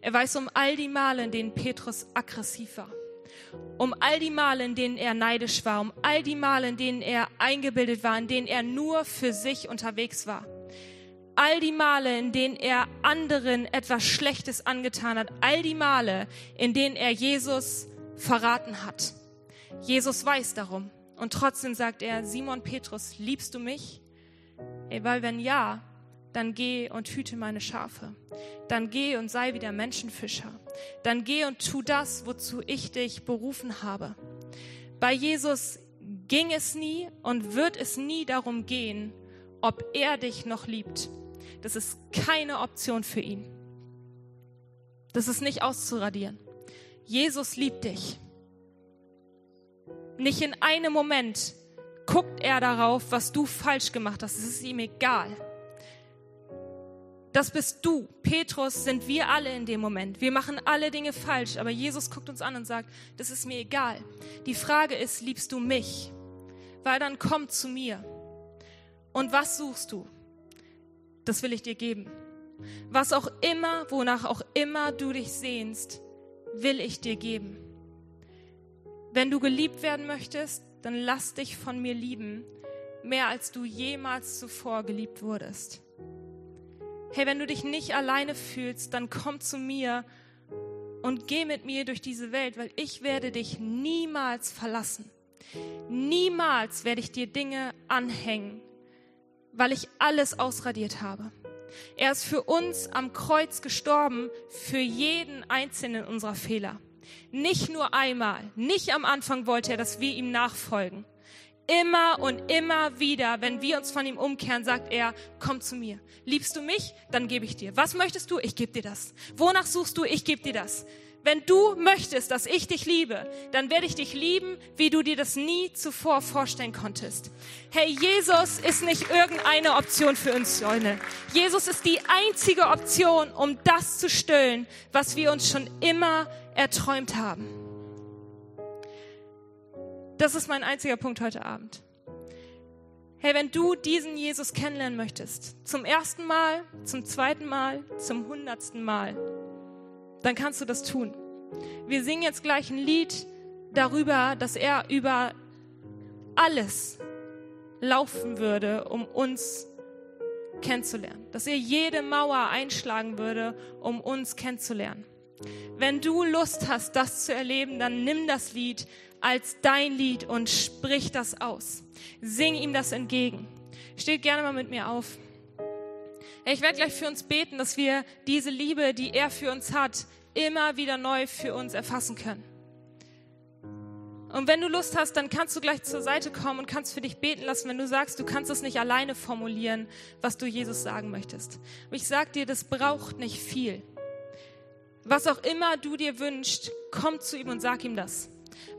Er 0.00 0.12
weiß 0.12 0.36
um 0.36 0.50
all 0.54 0.76
die 0.76 0.88
Male, 0.88 1.24
in 1.24 1.30
denen 1.30 1.54
Petrus 1.54 2.06
aggressiv 2.14 2.76
war. 2.76 2.90
Um 3.78 3.94
all 4.00 4.18
die 4.18 4.30
Male, 4.30 4.64
in 4.64 4.74
denen 4.74 4.96
er 4.96 5.14
neidisch 5.14 5.64
war. 5.64 5.80
Um 5.80 5.92
all 6.02 6.22
die 6.22 6.36
Male, 6.36 6.68
in 6.68 6.76
denen 6.76 7.02
er 7.02 7.28
eingebildet 7.38 8.02
war, 8.02 8.18
in 8.18 8.28
denen 8.28 8.46
er 8.46 8.62
nur 8.62 9.04
für 9.04 9.32
sich 9.32 9.68
unterwegs 9.68 10.26
war 10.26 10.46
all 11.36 11.60
die 11.60 11.72
Male, 11.72 12.18
in 12.18 12.32
denen 12.32 12.56
er 12.56 12.88
anderen 13.02 13.66
etwas 13.66 14.02
Schlechtes 14.02 14.66
angetan 14.66 15.18
hat, 15.18 15.32
all 15.40 15.62
die 15.62 15.74
Male, 15.74 16.26
in 16.56 16.74
denen 16.74 16.96
er 16.96 17.10
Jesus 17.10 17.88
verraten 18.16 18.84
hat. 18.84 19.12
Jesus 19.82 20.24
weiß 20.24 20.54
darum. 20.54 20.90
Und 21.16 21.32
trotzdem 21.32 21.74
sagt 21.74 22.02
er, 22.02 22.24
Simon 22.24 22.62
Petrus, 22.62 23.18
liebst 23.18 23.54
du 23.54 23.58
mich? 23.58 24.02
Ey, 24.88 25.04
weil 25.04 25.22
wenn 25.22 25.38
ja, 25.38 25.82
dann 26.36 26.52
geh 26.52 26.90
und 26.90 27.08
hüte 27.08 27.34
meine 27.34 27.62
Schafe. 27.62 28.14
Dann 28.68 28.90
geh 28.90 29.16
und 29.16 29.30
sei 29.30 29.54
wieder 29.54 29.72
Menschenfischer. 29.72 30.52
Dann 31.02 31.24
geh 31.24 31.46
und 31.46 31.66
tu 31.66 31.80
das, 31.80 32.26
wozu 32.26 32.60
ich 32.66 32.92
dich 32.92 33.24
berufen 33.24 33.82
habe. 33.82 34.14
Bei 35.00 35.14
Jesus 35.14 35.78
ging 36.28 36.52
es 36.52 36.74
nie 36.74 37.08
und 37.22 37.54
wird 37.54 37.78
es 37.78 37.96
nie 37.96 38.26
darum 38.26 38.66
gehen, 38.66 39.14
ob 39.62 39.82
er 39.94 40.18
dich 40.18 40.44
noch 40.44 40.66
liebt. 40.66 41.08
Das 41.62 41.74
ist 41.74 41.98
keine 42.12 42.60
Option 42.60 43.02
für 43.02 43.20
ihn. 43.20 43.50
Das 45.14 45.28
ist 45.28 45.40
nicht 45.40 45.62
auszuradieren. 45.62 46.38
Jesus 47.06 47.56
liebt 47.56 47.84
dich. 47.84 48.20
Nicht 50.18 50.42
in 50.42 50.54
einem 50.60 50.92
Moment 50.92 51.54
guckt 52.04 52.42
er 52.42 52.60
darauf, 52.60 53.04
was 53.08 53.32
du 53.32 53.46
falsch 53.46 53.90
gemacht 53.90 54.22
hast. 54.22 54.36
Es 54.36 54.44
ist 54.44 54.62
ihm 54.62 54.80
egal. 54.80 55.34
Das 57.36 57.50
bist 57.50 57.84
du. 57.84 58.08
Petrus 58.22 58.84
sind 58.84 59.06
wir 59.06 59.28
alle 59.28 59.54
in 59.54 59.66
dem 59.66 59.78
Moment. 59.80 60.22
Wir 60.22 60.32
machen 60.32 60.58
alle 60.64 60.90
Dinge 60.90 61.12
falsch, 61.12 61.58
aber 61.58 61.68
Jesus 61.68 62.10
guckt 62.10 62.30
uns 62.30 62.40
an 62.40 62.56
und 62.56 62.66
sagt, 62.66 62.88
das 63.18 63.30
ist 63.30 63.44
mir 63.44 63.58
egal. 63.58 64.02
Die 64.46 64.54
Frage 64.54 64.94
ist, 64.94 65.20
liebst 65.20 65.52
du 65.52 65.58
mich? 65.58 66.10
Weil 66.82 66.98
dann 66.98 67.18
komm 67.18 67.50
zu 67.50 67.68
mir. 67.68 68.02
Und 69.12 69.32
was 69.32 69.58
suchst 69.58 69.92
du? 69.92 70.08
das 71.26 71.42
will 71.42 71.52
ich 71.52 71.62
dir 71.62 71.74
geben. 71.74 72.06
Was 72.88 73.12
auch 73.12 73.28
immer, 73.42 73.90
wonach 73.90 74.24
auch 74.24 74.40
immer 74.54 74.92
du 74.92 75.12
dich 75.12 75.30
sehnst, 75.30 76.00
will 76.54 76.80
ich 76.80 77.00
dir 77.00 77.16
geben. 77.16 77.58
Wenn 79.12 79.30
du 79.30 79.40
geliebt 79.40 79.82
werden 79.82 80.06
möchtest, 80.06 80.62
dann 80.82 80.94
lass 80.94 81.34
dich 81.34 81.56
von 81.56 81.82
mir 81.82 81.94
lieben, 81.94 82.44
mehr 83.02 83.26
als 83.26 83.52
du 83.52 83.64
jemals 83.64 84.38
zuvor 84.38 84.84
geliebt 84.84 85.22
wurdest. 85.22 85.82
Hey, 87.16 87.24
wenn 87.24 87.38
du 87.38 87.46
dich 87.46 87.64
nicht 87.64 87.94
alleine 87.94 88.34
fühlst, 88.34 88.92
dann 88.92 89.08
komm 89.08 89.40
zu 89.40 89.56
mir 89.56 90.04
und 91.00 91.26
geh 91.26 91.46
mit 91.46 91.64
mir 91.64 91.86
durch 91.86 92.02
diese 92.02 92.30
Welt, 92.30 92.58
weil 92.58 92.70
ich 92.76 93.00
werde 93.00 93.32
dich 93.32 93.58
niemals 93.58 94.52
verlassen. 94.52 95.10
Niemals 95.88 96.84
werde 96.84 97.00
ich 97.00 97.12
dir 97.12 97.26
Dinge 97.26 97.72
anhängen, 97.88 98.60
weil 99.52 99.72
ich 99.72 99.88
alles 99.98 100.38
ausradiert 100.38 101.00
habe. 101.00 101.32
Er 101.96 102.12
ist 102.12 102.24
für 102.24 102.42
uns 102.42 102.88
am 102.88 103.14
Kreuz 103.14 103.62
gestorben, 103.62 104.28
für 104.50 104.76
jeden 104.76 105.42
einzelnen 105.48 106.04
unserer 106.04 106.34
Fehler. 106.34 106.78
Nicht 107.30 107.70
nur 107.70 107.94
einmal, 107.94 108.44
nicht 108.56 108.92
am 108.92 109.06
Anfang 109.06 109.46
wollte 109.46 109.70
er, 109.70 109.78
dass 109.78 110.00
wir 110.00 110.12
ihm 110.12 110.32
nachfolgen. 110.32 111.06
Immer 111.66 112.18
und 112.20 112.50
immer 112.50 112.98
wieder, 113.00 113.40
wenn 113.40 113.60
wir 113.60 113.78
uns 113.78 113.90
von 113.90 114.06
ihm 114.06 114.18
umkehren, 114.18 114.64
sagt 114.64 114.92
er, 114.92 115.14
komm 115.40 115.60
zu 115.60 115.74
mir. 115.74 115.98
Liebst 116.24 116.54
du 116.54 116.62
mich? 116.62 116.94
Dann 117.10 117.26
gebe 117.26 117.44
ich 117.44 117.56
dir. 117.56 117.76
Was 117.76 117.94
möchtest 117.94 118.30
du? 118.30 118.38
Ich 118.38 118.54
gebe 118.54 118.72
dir 118.72 118.82
das. 118.82 119.14
Wonach 119.36 119.66
suchst 119.66 119.98
du? 119.98 120.04
Ich 120.04 120.24
gebe 120.24 120.42
dir 120.42 120.52
das. 120.52 120.86
Wenn 121.26 121.44
du 121.44 121.74
möchtest, 121.74 122.30
dass 122.30 122.46
ich 122.46 122.68
dich 122.68 122.86
liebe, 122.86 123.28
dann 123.50 123.68
werde 123.68 123.84
ich 123.84 123.96
dich 123.96 124.14
lieben, 124.14 124.58
wie 124.76 124.90
du 124.90 125.02
dir 125.02 125.16
das 125.16 125.34
nie 125.34 125.72
zuvor 125.72 126.22
vorstellen 126.22 126.72
konntest. 126.72 127.32
Hey, 127.70 127.88
Jesus 128.00 128.60
ist 128.60 128.84
nicht 128.84 129.10
irgendeine 129.10 129.74
Option 129.74 130.14
für 130.14 130.34
uns, 130.34 130.60
Freunde. 130.60 131.00
Jesus 131.32 131.66
ist 131.66 131.84
die 131.84 131.98
einzige 132.06 132.68
Option, 132.68 133.32
um 133.32 133.58
das 133.64 133.98
zu 133.98 134.08
stillen, 134.08 134.68
was 134.92 135.16
wir 135.16 135.32
uns 135.32 135.50
schon 135.50 135.68
immer 135.80 136.30
erträumt 136.54 137.16
haben. 137.16 137.65
Das 140.18 140.34
ist 140.34 140.48
mein 140.48 140.62
einziger 140.62 140.96
Punkt 140.96 141.20
heute 141.20 141.44
Abend. 141.44 141.82
Hey, 143.18 143.34
wenn 143.34 143.50
du 143.50 143.74
diesen 143.74 144.16
Jesus 144.16 144.54
kennenlernen 144.54 144.96
möchtest, 144.96 145.66
zum 145.66 145.84
ersten 145.84 146.26
Mal, 146.26 146.62
zum 146.84 147.04
zweiten 147.04 147.44
Mal, 147.44 147.84
zum 147.98 148.26
hundertsten 148.26 148.82
Mal, 148.82 149.14
dann 150.22 150.34
kannst 150.34 150.60
du 150.60 150.64
das 150.64 150.82
tun. 150.82 151.14
Wir 151.86 152.02
singen 152.02 152.22
jetzt 152.22 152.42
gleich 152.42 152.70
ein 152.70 152.78
Lied 152.78 153.26
darüber, 153.74 154.36
dass 154.36 154.56
er 154.56 154.84
über 154.88 155.32
alles 156.34 156.98
laufen 157.82 158.38
würde, 158.38 158.84
um 158.84 159.04
uns 159.04 159.66
kennenzulernen. 160.62 161.26
Dass 161.30 161.46
er 161.46 161.56
jede 161.56 162.00
Mauer 162.00 162.48
einschlagen 162.48 163.18
würde, 163.18 163.54
um 163.80 164.00
uns 164.00 164.36
kennenzulernen. 164.36 165.04
Wenn 165.76 166.00
du 166.00 166.24
Lust 166.24 166.68
hast, 166.68 166.96
das 166.96 167.26
zu 167.26 167.34
erleben, 167.34 167.78
dann 167.78 168.04
nimm 168.04 168.26
das 168.26 168.54
Lied 168.54 168.86
als 169.20 169.56
dein 169.62 169.96
Lied 169.96 170.24
und 170.24 170.48
sprich 170.48 171.10
das 171.12 171.40
aus. 171.40 171.82
Sing 172.20 172.54
ihm 172.54 172.72
das 172.72 172.92
entgegen. 172.92 173.48
Steht 173.96 174.22
gerne 174.22 174.42
mal 174.42 174.52
mit 174.52 174.70
mir 174.70 174.88
auf. 174.88 175.18
Ich 176.44 176.60
werde 176.60 176.76
gleich 176.76 176.92
für 176.92 177.08
uns 177.08 177.24
beten, 177.24 177.58
dass 177.58 177.76
wir 177.76 178.04
diese 178.26 178.50
Liebe, 178.50 178.94
die 178.94 179.10
er 179.10 179.30
für 179.30 179.50
uns 179.50 179.72
hat, 179.72 180.06
immer 180.34 180.76
wieder 180.76 180.96
neu 180.96 181.26
für 181.26 181.54
uns 181.54 181.74
erfassen 181.74 182.14
können. 182.14 182.44
Und 184.32 184.48
wenn 184.48 184.60
du 184.60 184.68
Lust 184.68 184.96
hast, 184.96 185.14
dann 185.14 185.30
kannst 185.30 185.56
du 185.56 185.60
gleich 185.60 185.82
zur 185.82 186.02
Seite 186.02 186.30
kommen 186.30 186.60
und 186.60 186.66
kannst 186.66 186.92
für 186.92 187.00
dich 187.00 187.18
beten 187.18 187.42
lassen, 187.42 187.68
wenn 187.68 187.78
du 187.78 187.86
sagst, 187.86 188.18
du 188.20 188.24
kannst 188.24 188.50
es 188.50 188.60
nicht 188.60 188.78
alleine 188.78 189.14
formulieren, 189.14 189.88
was 190.20 190.36
du 190.36 190.46
Jesus 190.46 190.82
sagen 190.82 191.10
möchtest. 191.10 191.58
Und 191.90 191.96
ich 191.96 192.06
sag 192.06 192.32
dir, 192.32 192.44
das 192.44 192.64
braucht 192.64 193.18
nicht 193.18 193.40
viel. 193.40 193.82
Was 195.04 195.26
auch 195.26 195.42
immer 195.42 195.76
du 195.76 195.96
dir 195.96 196.18
wünschst, 196.18 196.70
komm 196.90 197.18
zu 197.20 197.38
ihm 197.38 197.48
und 197.48 197.60
sag 197.60 197.84
ihm 197.84 197.96
das. 197.96 198.28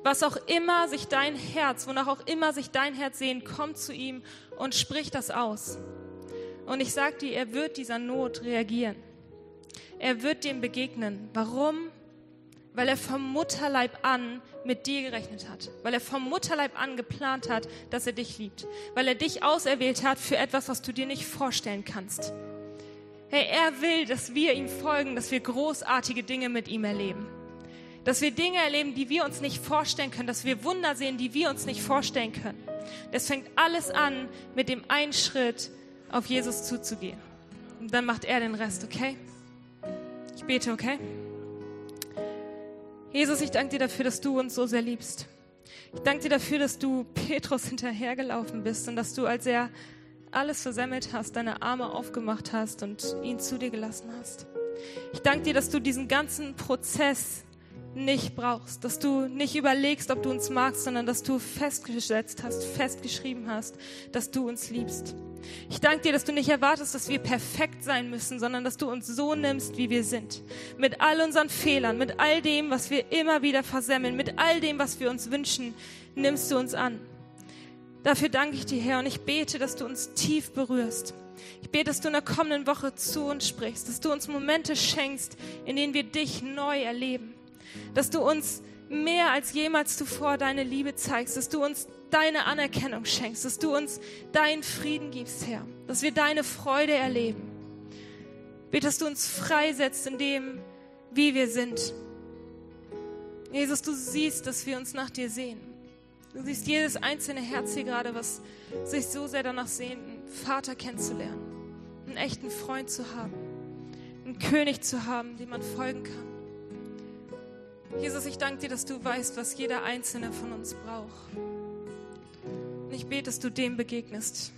Was 0.04 0.24
auch 0.24 0.38
immer 0.48 0.88
sich 0.88 1.08
dein 1.08 1.36
Herz, 1.36 1.88
wonach 1.88 2.08
auch 2.08 2.26
immer 2.26 2.54
sich 2.54 2.72
dein 2.72 2.94
Herz 2.94 3.20
sehnt, 3.20 3.46
komm 3.46 3.76
zu 3.76 3.94
ihm 3.94 4.24
und 4.58 4.76
sprich 4.76 5.12
das 5.12 5.32
aus. 5.32 5.78
Und 6.66 6.82
ich 6.82 6.94
sage 6.94 7.18
dir, 7.18 7.34
er 7.34 7.54
wird 7.54 7.78
dieser 7.78 7.98
Not 7.98 8.44
reagieren. 8.44 8.96
Er 10.00 10.22
wird 10.22 10.44
dem 10.44 10.62
begegnen. 10.62 11.30
Warum? 11.34 11.90
Weil 12.74 12.90
er 12.90 12.98
vom 12.98 13.24
Mutterleib 13.24 14.00
an 14.04 14.42
mit 14.64 14.86
dir 14.86 15.02
gerechnet 15.02 15.50
hat. 15.50 15.72
Weil 15.84 15.94
er 15.94 16.02
vom 16.02 16.24
Mutterleib 16.24 16.80
an 16.80 16.98
geplant 16.98 17.50
hat, 17.50 17.68
dass 17.90 18.06
er 18.06 18.14
dich 18.14 18.38
liebt. 18.38 18.68
Weil 18.94 19.08
er 19.08 19.16
dich 19.16 19.44
auserwählt 19.44 20.04
hat 20.04 20.20
für 20.20 20.38
etwas, 20.38 20.70
was 20.70 20.82
du 20.82 20.92
dir 20.92 21.06
nicht 21.06 21.26
vorstellen 21.26 21.86
kannst. 21.86 22.34
Hey, 23.30 23.46
er 23.50 23.82
will, 23.82 24.06
dass 24.06 24.36
wir 24.36 24.54
ihm 24.54 24.70
folgen, 24.70 25.16
dass 25.16 25.32
wir 25.32 25.40
großartige 25.40 26.24
Dinge 26.24 26.50
mit 26.50 26.68
ihm 26.68 26.84
erleben. 26.84 27.26
Dass 28.08 28.22
wir 28.22 28.32
Dinge 28.32 28.60
erleben, 28.60 28.96
die 28.96 29.10
wir 29.10 29.26
uns 29.26 29.42
nicht 29.42 29.62
vorstellen 29.62 30.12
können. 30.12 30.28
Dass 30.28 30.46
wir 30.46 30.64
Wunder 30.64 30.96
sehen, 30.96 31.18
die 31.18 31.34
wir 31.34 31.50
uns 31.50 31.66
nicht 31.66 31.82
vorstellen 31.82 32.32
können. 32.32 32.58
Das 33.12 33.28
fängt 33.28 33.50
alles 33.58 33.90
an 33.90 34.30
mit 34.56 34.70
dem 34.70 34.82
einen 34.88 35.12
Schritt 35.12 35.70
auf 36.10 36.28
Jesus 36.28 36.64
zuzugehen. 36.64 37.20
Und 37.82 37.94
dann 37.94 38.06
macht 38.06 38.24
er 38.24 38.40
den 38.40 38.56
Rest, 38.56 38.86
okay? 38.86 39.18
Ich 40.38 40.46
bete, 40.46 40.72
okay? 40.72 40.98
Jesus, 43.12 43.42
ich 43.42 43.52
danke 43.52 43.72
dir 43.72 43.80
dafür, 43.80 44.06
dass 44.06 44.22
du 44.22 44.40
uns 44.40 44.56
so 44.56 44.68
sehr 44.68 44.82
liebst. 44.82 45.28
Ich 45.94 46.00
danke 46.00 46.24
dir 46.24 46.30
dafür, 46.30 46.60
dass 46.60 46.80
du 46.80 47.04
Petrus 47.14 47.66
hinterhergelaufen 47.66 48.64
bist 48.64 48.88
und 48.88 48.96
dass 48.96 49.16
du, 49.16 49.26
als 49.26 49.46
er 49.46 49.70
alles 50.32 50.62
versemmelt 50.62 51.10
hast, 51.12 51.36
deine 51.36 51.62
Arme 51.62 51.92
aufgemacht 51.92 52.54
hast 52.54 52.84
und 52.84 53.04
ihn 53.24 53.42
zu 53.42 53.60
dir 53.60 53.70
gelassen 53.70 54.14
hast. 54.18 54.46
Ich 55.12 55.20
danke 55.20 55.42
dir, 55.42 55.54
dass 55.54 55.70
du 55.70 55.82
diesen 55.82 56.08
ganzen 56.08 56.56
Prozess 56.56 57.44
nicht 57.98 58.36
brauchst, 58.36 58.84
dass 58.84 59.00
du 59.00 59.28
nicht 59.28 59.56
überlegst, 59.56 60.12
ob 60.12 60.24
du 60.24 60.30
uns 60.30 60.50
magst, 60.50 60.84
sondern 60.84 61.06
dass 61.06 61.24
du 61.24 61.40
festgesetzt 61.40 62.44
hast, 62.44 62.64
festgeschrieben 62.64 63.50
hast, 63.50 63.76
dass 64.12 64.32
du 64.32 64.48
uns 64.48 64.70
liebst. 64.70 65.16
Ich 65.70 65.80
danke 65.80 66.02
dir, 66.02 66.12
dass 66.12 66.24
du 66.24 66.34
nicht 66.34 66.50
erwartest, 66.50 66.96
dass 66.96 67.10
wir 67.10 67.20
perfekt 67.20 67.84
sein 67.84 68.10
müssen, 68.10 68.40
sondern 68.40 68.64
dass 68.64 68.78
du 68.78 68.90
uns 68.90 69.08
so 69.08 69.36
nimmst, 69.36 69.78
wie 69.78 69.90
wir 69.90 70.04
sind. 70.04 70.44
Mit 70.78 71.02
all 71.02 71.22
unseren 71.22 71.50
Fehlern, 71.50 71.98
mit 71.98 72.20
all 72.20 72.42
dem, 72.42 72.70
was 72.70 72.90
wir 72.90 73.12
immer 73.12 73.42
wieder 73.42 73.64
versemmeln, 73.64 74.16
mit 74.16 74.38
all 74.38 74.60
dem, 74.60 74.80
was 74.80 75.00
wir 75.00 75.10
uns 75.10 75.32
wünschen, 75.32 75.74
nimmst 76.16 76.52
du 76.52 76.58
uns 76.58 76.74
an. 76.74 77.00
Dafür 78.04 78.30
danke 78.30 78.56
ich 78.56 78.66
dir, 78.66 78.82
Herr, 78.82 79.00
und 79.00 79.06
ich 79.06 79.22
bete, 79.22 79.60
dass 79.60 79.76
du 79.76 79.86
uns 79.86 80.14
tief 80.14 80.52
berührst. 80.52 81.14
Ich 81.62 81.70
bete, 81.70 81.86
dass 81.86 82.02
du 82.02 82.08
in 82.08 82.14
der 82.14 82.22
kommenden 82.22 82.68
Woche 82.68 82.96
zu 82.96 83.26
uns 83.26 83.48
sprichst, 83.48 83.88
dass 83.90 84.00
du 84.00 84.12
uns 84.12 84.28
Momente 84.28 84.76
schenkst, 84.76 85.38
in 85.66 85.76
denen 85.76 85.94
wir 85.94 86.04
dich 86.04 86.42
neu 86.42 86.82
erleben, 86.82 87.34
dass 87.94 88.10
du 88.10 88.20
uns 88.20 88.62
mehr 88.90 89.32
als 89.32 89.54
jemals 89.54 89.98
zuvor 89.98 90.38
deine 90.38 90.64
Liebe 90.64 90.96
zeigst, 90.96 91.36
dass 91.38 91.50
du 91.50 91.64
uns 91.64 91.88
deine 92.10 92.46
Anerkennung 92.46 93.06
schenkst, 93.06 93.44
dass 93.44 93.60
du 93.60 93.76
uns 93.76 94.00
deinen 94.32 94.64
Frieden 94.64 95.12
gibst, 95.12 95.46
Herr, 95.46 95.66
dass 95.88 96.02
wir 96.02 96.12
deine 96.12 96.44
Freude 96.44 96.94
erleben. 96.94 97.42
Bitte, 98.72 98.88
dass 98.88 98.98
du 98.98 99.06
uns 99.06 99.28
freisetzt 99.28 100.08
in 100.08 100.18
dem, 100.18 100.60
wie 101.12 101.34
wir 101.34 101.48
sind. 101.50 101.94
Jesus, 103.52 103.82
du 103.82 103.94
siehst, 103.94 104.46
dass 104.46 104.66
wir 104.66 104.78
uns 104.78 104.94
nach 104.94 105.10
dir 105.10 105.30
sehen. 105.30 105.60
Du 106.34 106.44
siehst 106.44 106.68
jedes 106.68 106.98
einzelne 106.98 107.42
Herz 107.42 107.74
hier 107.74 107.86
gerade, 107.86 108.14
was 108.14 108.42
sich 108.84 109.08
so 109.08 109.28
sehr 109.28 109.44
danach 109.44 109.68
sehnt, 109.68 109.94
einen 109.94 110.28
Vater 110.28 110.76
kennenzulernen, 110.76 111.42
einen 112.06 112.18
echten 112.18 112.52
Freund 112.52 112.90
zu 112.90 113.16
haben, 113.16 113.34
einen 114.26 114.38
König 114.38 114.82
zu 114.82 115.06
haben, 115.06 115.38
dem 115.38 115.50
man 115.50 115.62
folgen 115.62 116.04
kann. 116.04 116.27
Jesus, 118.00 118.26
ich 118.26 118.38
danke 118.38 118.62
dir, 118.62 118.70
dass 118.70 118.86
du 118.86 119.04
weißt, 119.04 119.38
was 119.38 119.58
jeder 119.58 119.84
einzelne 119.84 120.32
von 120.32 120.52
uns 120.52 120.74
braucht. 120.74 121.36
Und 121.36 122.94
ich 122.94 123.08
bete, 123.08 123.24
dass 123.24 123.40
du 123.40 123.50
dem 123.50 123.76
begegnest. 123.76 124.52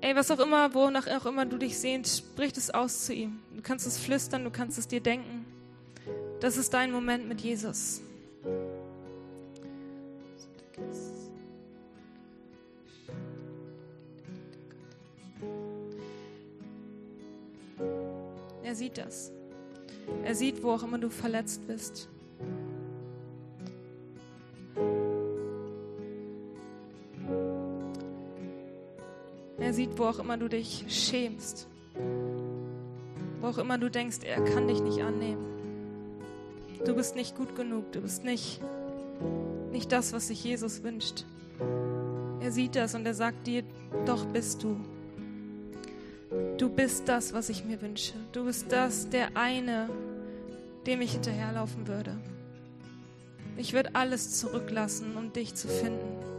Ey, 0.00 0.16
was 0.16 0.30
auch 0.30 0.40
immer, 0.40 0.74
wonach 0.74 1.06
auch 1.06 1.26
immer 1.26 1.46
du 1.46 1.56
dich 1.56 1.78
sehnst, 1.78 2.18
sprich 2.18 2.52
es 2.56 2.70
aus 2.70 3.06
zu 3.06 3.14
ihm. 3.14 3.40
Du 3.54 3.62
kannst 3.62 3.86
es 3.86 3.98
flüstern, 3.98 4.44
du 4.44 4.50
kannst 4.50 4.78
es 4.78 4.88
dir 4.88 5.00
denken. 5.00 5.46
Das 6.40 6.56
ist 6.56 6.74
dein 6.74 6.92
Moment 6.92 7.28
mit 7.28 7.40
Jesus. 7.40 8.02
Er 18.62 18.74
sieht 18.74 18.98
das. 18.98 19.30
Er 20.24 20.34
sieht, 20.34 20.62
wo 20.62 20.70
auch 20.70 20.82
immer 20.82 20.98
du 20.98 21.10
verletzt 21.10 21.66
bist. 21.66 22.08
Er 29.58 29.72
sieht, 29.72 29.98
wo 29.98 30.04
auch 30.04 30.18
immer 30.18 30.36
du 30.36 30.48
dich 30.48 30.84
schämst. 30.88 31.68
Wo 33.40 33.46
auch 33.48 33.58
immer 33.58 33.78
du 33.78 33.90
denkst, 33.90 34.18
er 34.24 34.42
kann 34.42 34.68
dich 34.68 34.80
nicht 34.80 35.02
annehmen. 35.02 35.44
Du 36.84 36.94
bist 36.94 37.16
nicht 37.16 37.36
gut 37.36 37.56
genug. 37.56 37.92
Du 37.92 38.02
bist 38.02 38.24
nicht, 38.24 38.60
nicht 39.72 39.90
das, 39.90 40.12
was 40.12 40.28
sich 40.28 40.44
Jesus 40.44 40.82
wünscht. 40.82 41.24
Er 42.40 42.52
sieht 42.52 42.76
das 42.76 42.94
und 42.94 43.06
er 43.06 43.14
sagt 43.14 43.46
dir, 43.46 43.62
doch 44.04 44.26
bist 44.26 44.62
du. 44.62 44.76
Du 46.58 46.68
bist 46.68 47.08
das, 47.08 47.32
was 47.32 47.48
ich 47.48 47.64
mir 47.64 47.80
wünsche. 47.82 48.14
Du 48.32 48.44
bist 48.44 48.66
das, 48.70 49.08
der 49.08 49.36
eine, 49.36 49.88
dem 50.86 51.00
ich 51.00 51.12
hinterherlaufen 51.12 51.86
würde. 51.86 52.16
Ich 53.56 53.72
würde 53.72 53.90
alles 53.94 54.38
zurücklassen, 54.38 55.16
um 55.16 55.32
dich 55.32 55.54
zu 55.54 55.68
finden. 55.68 56.33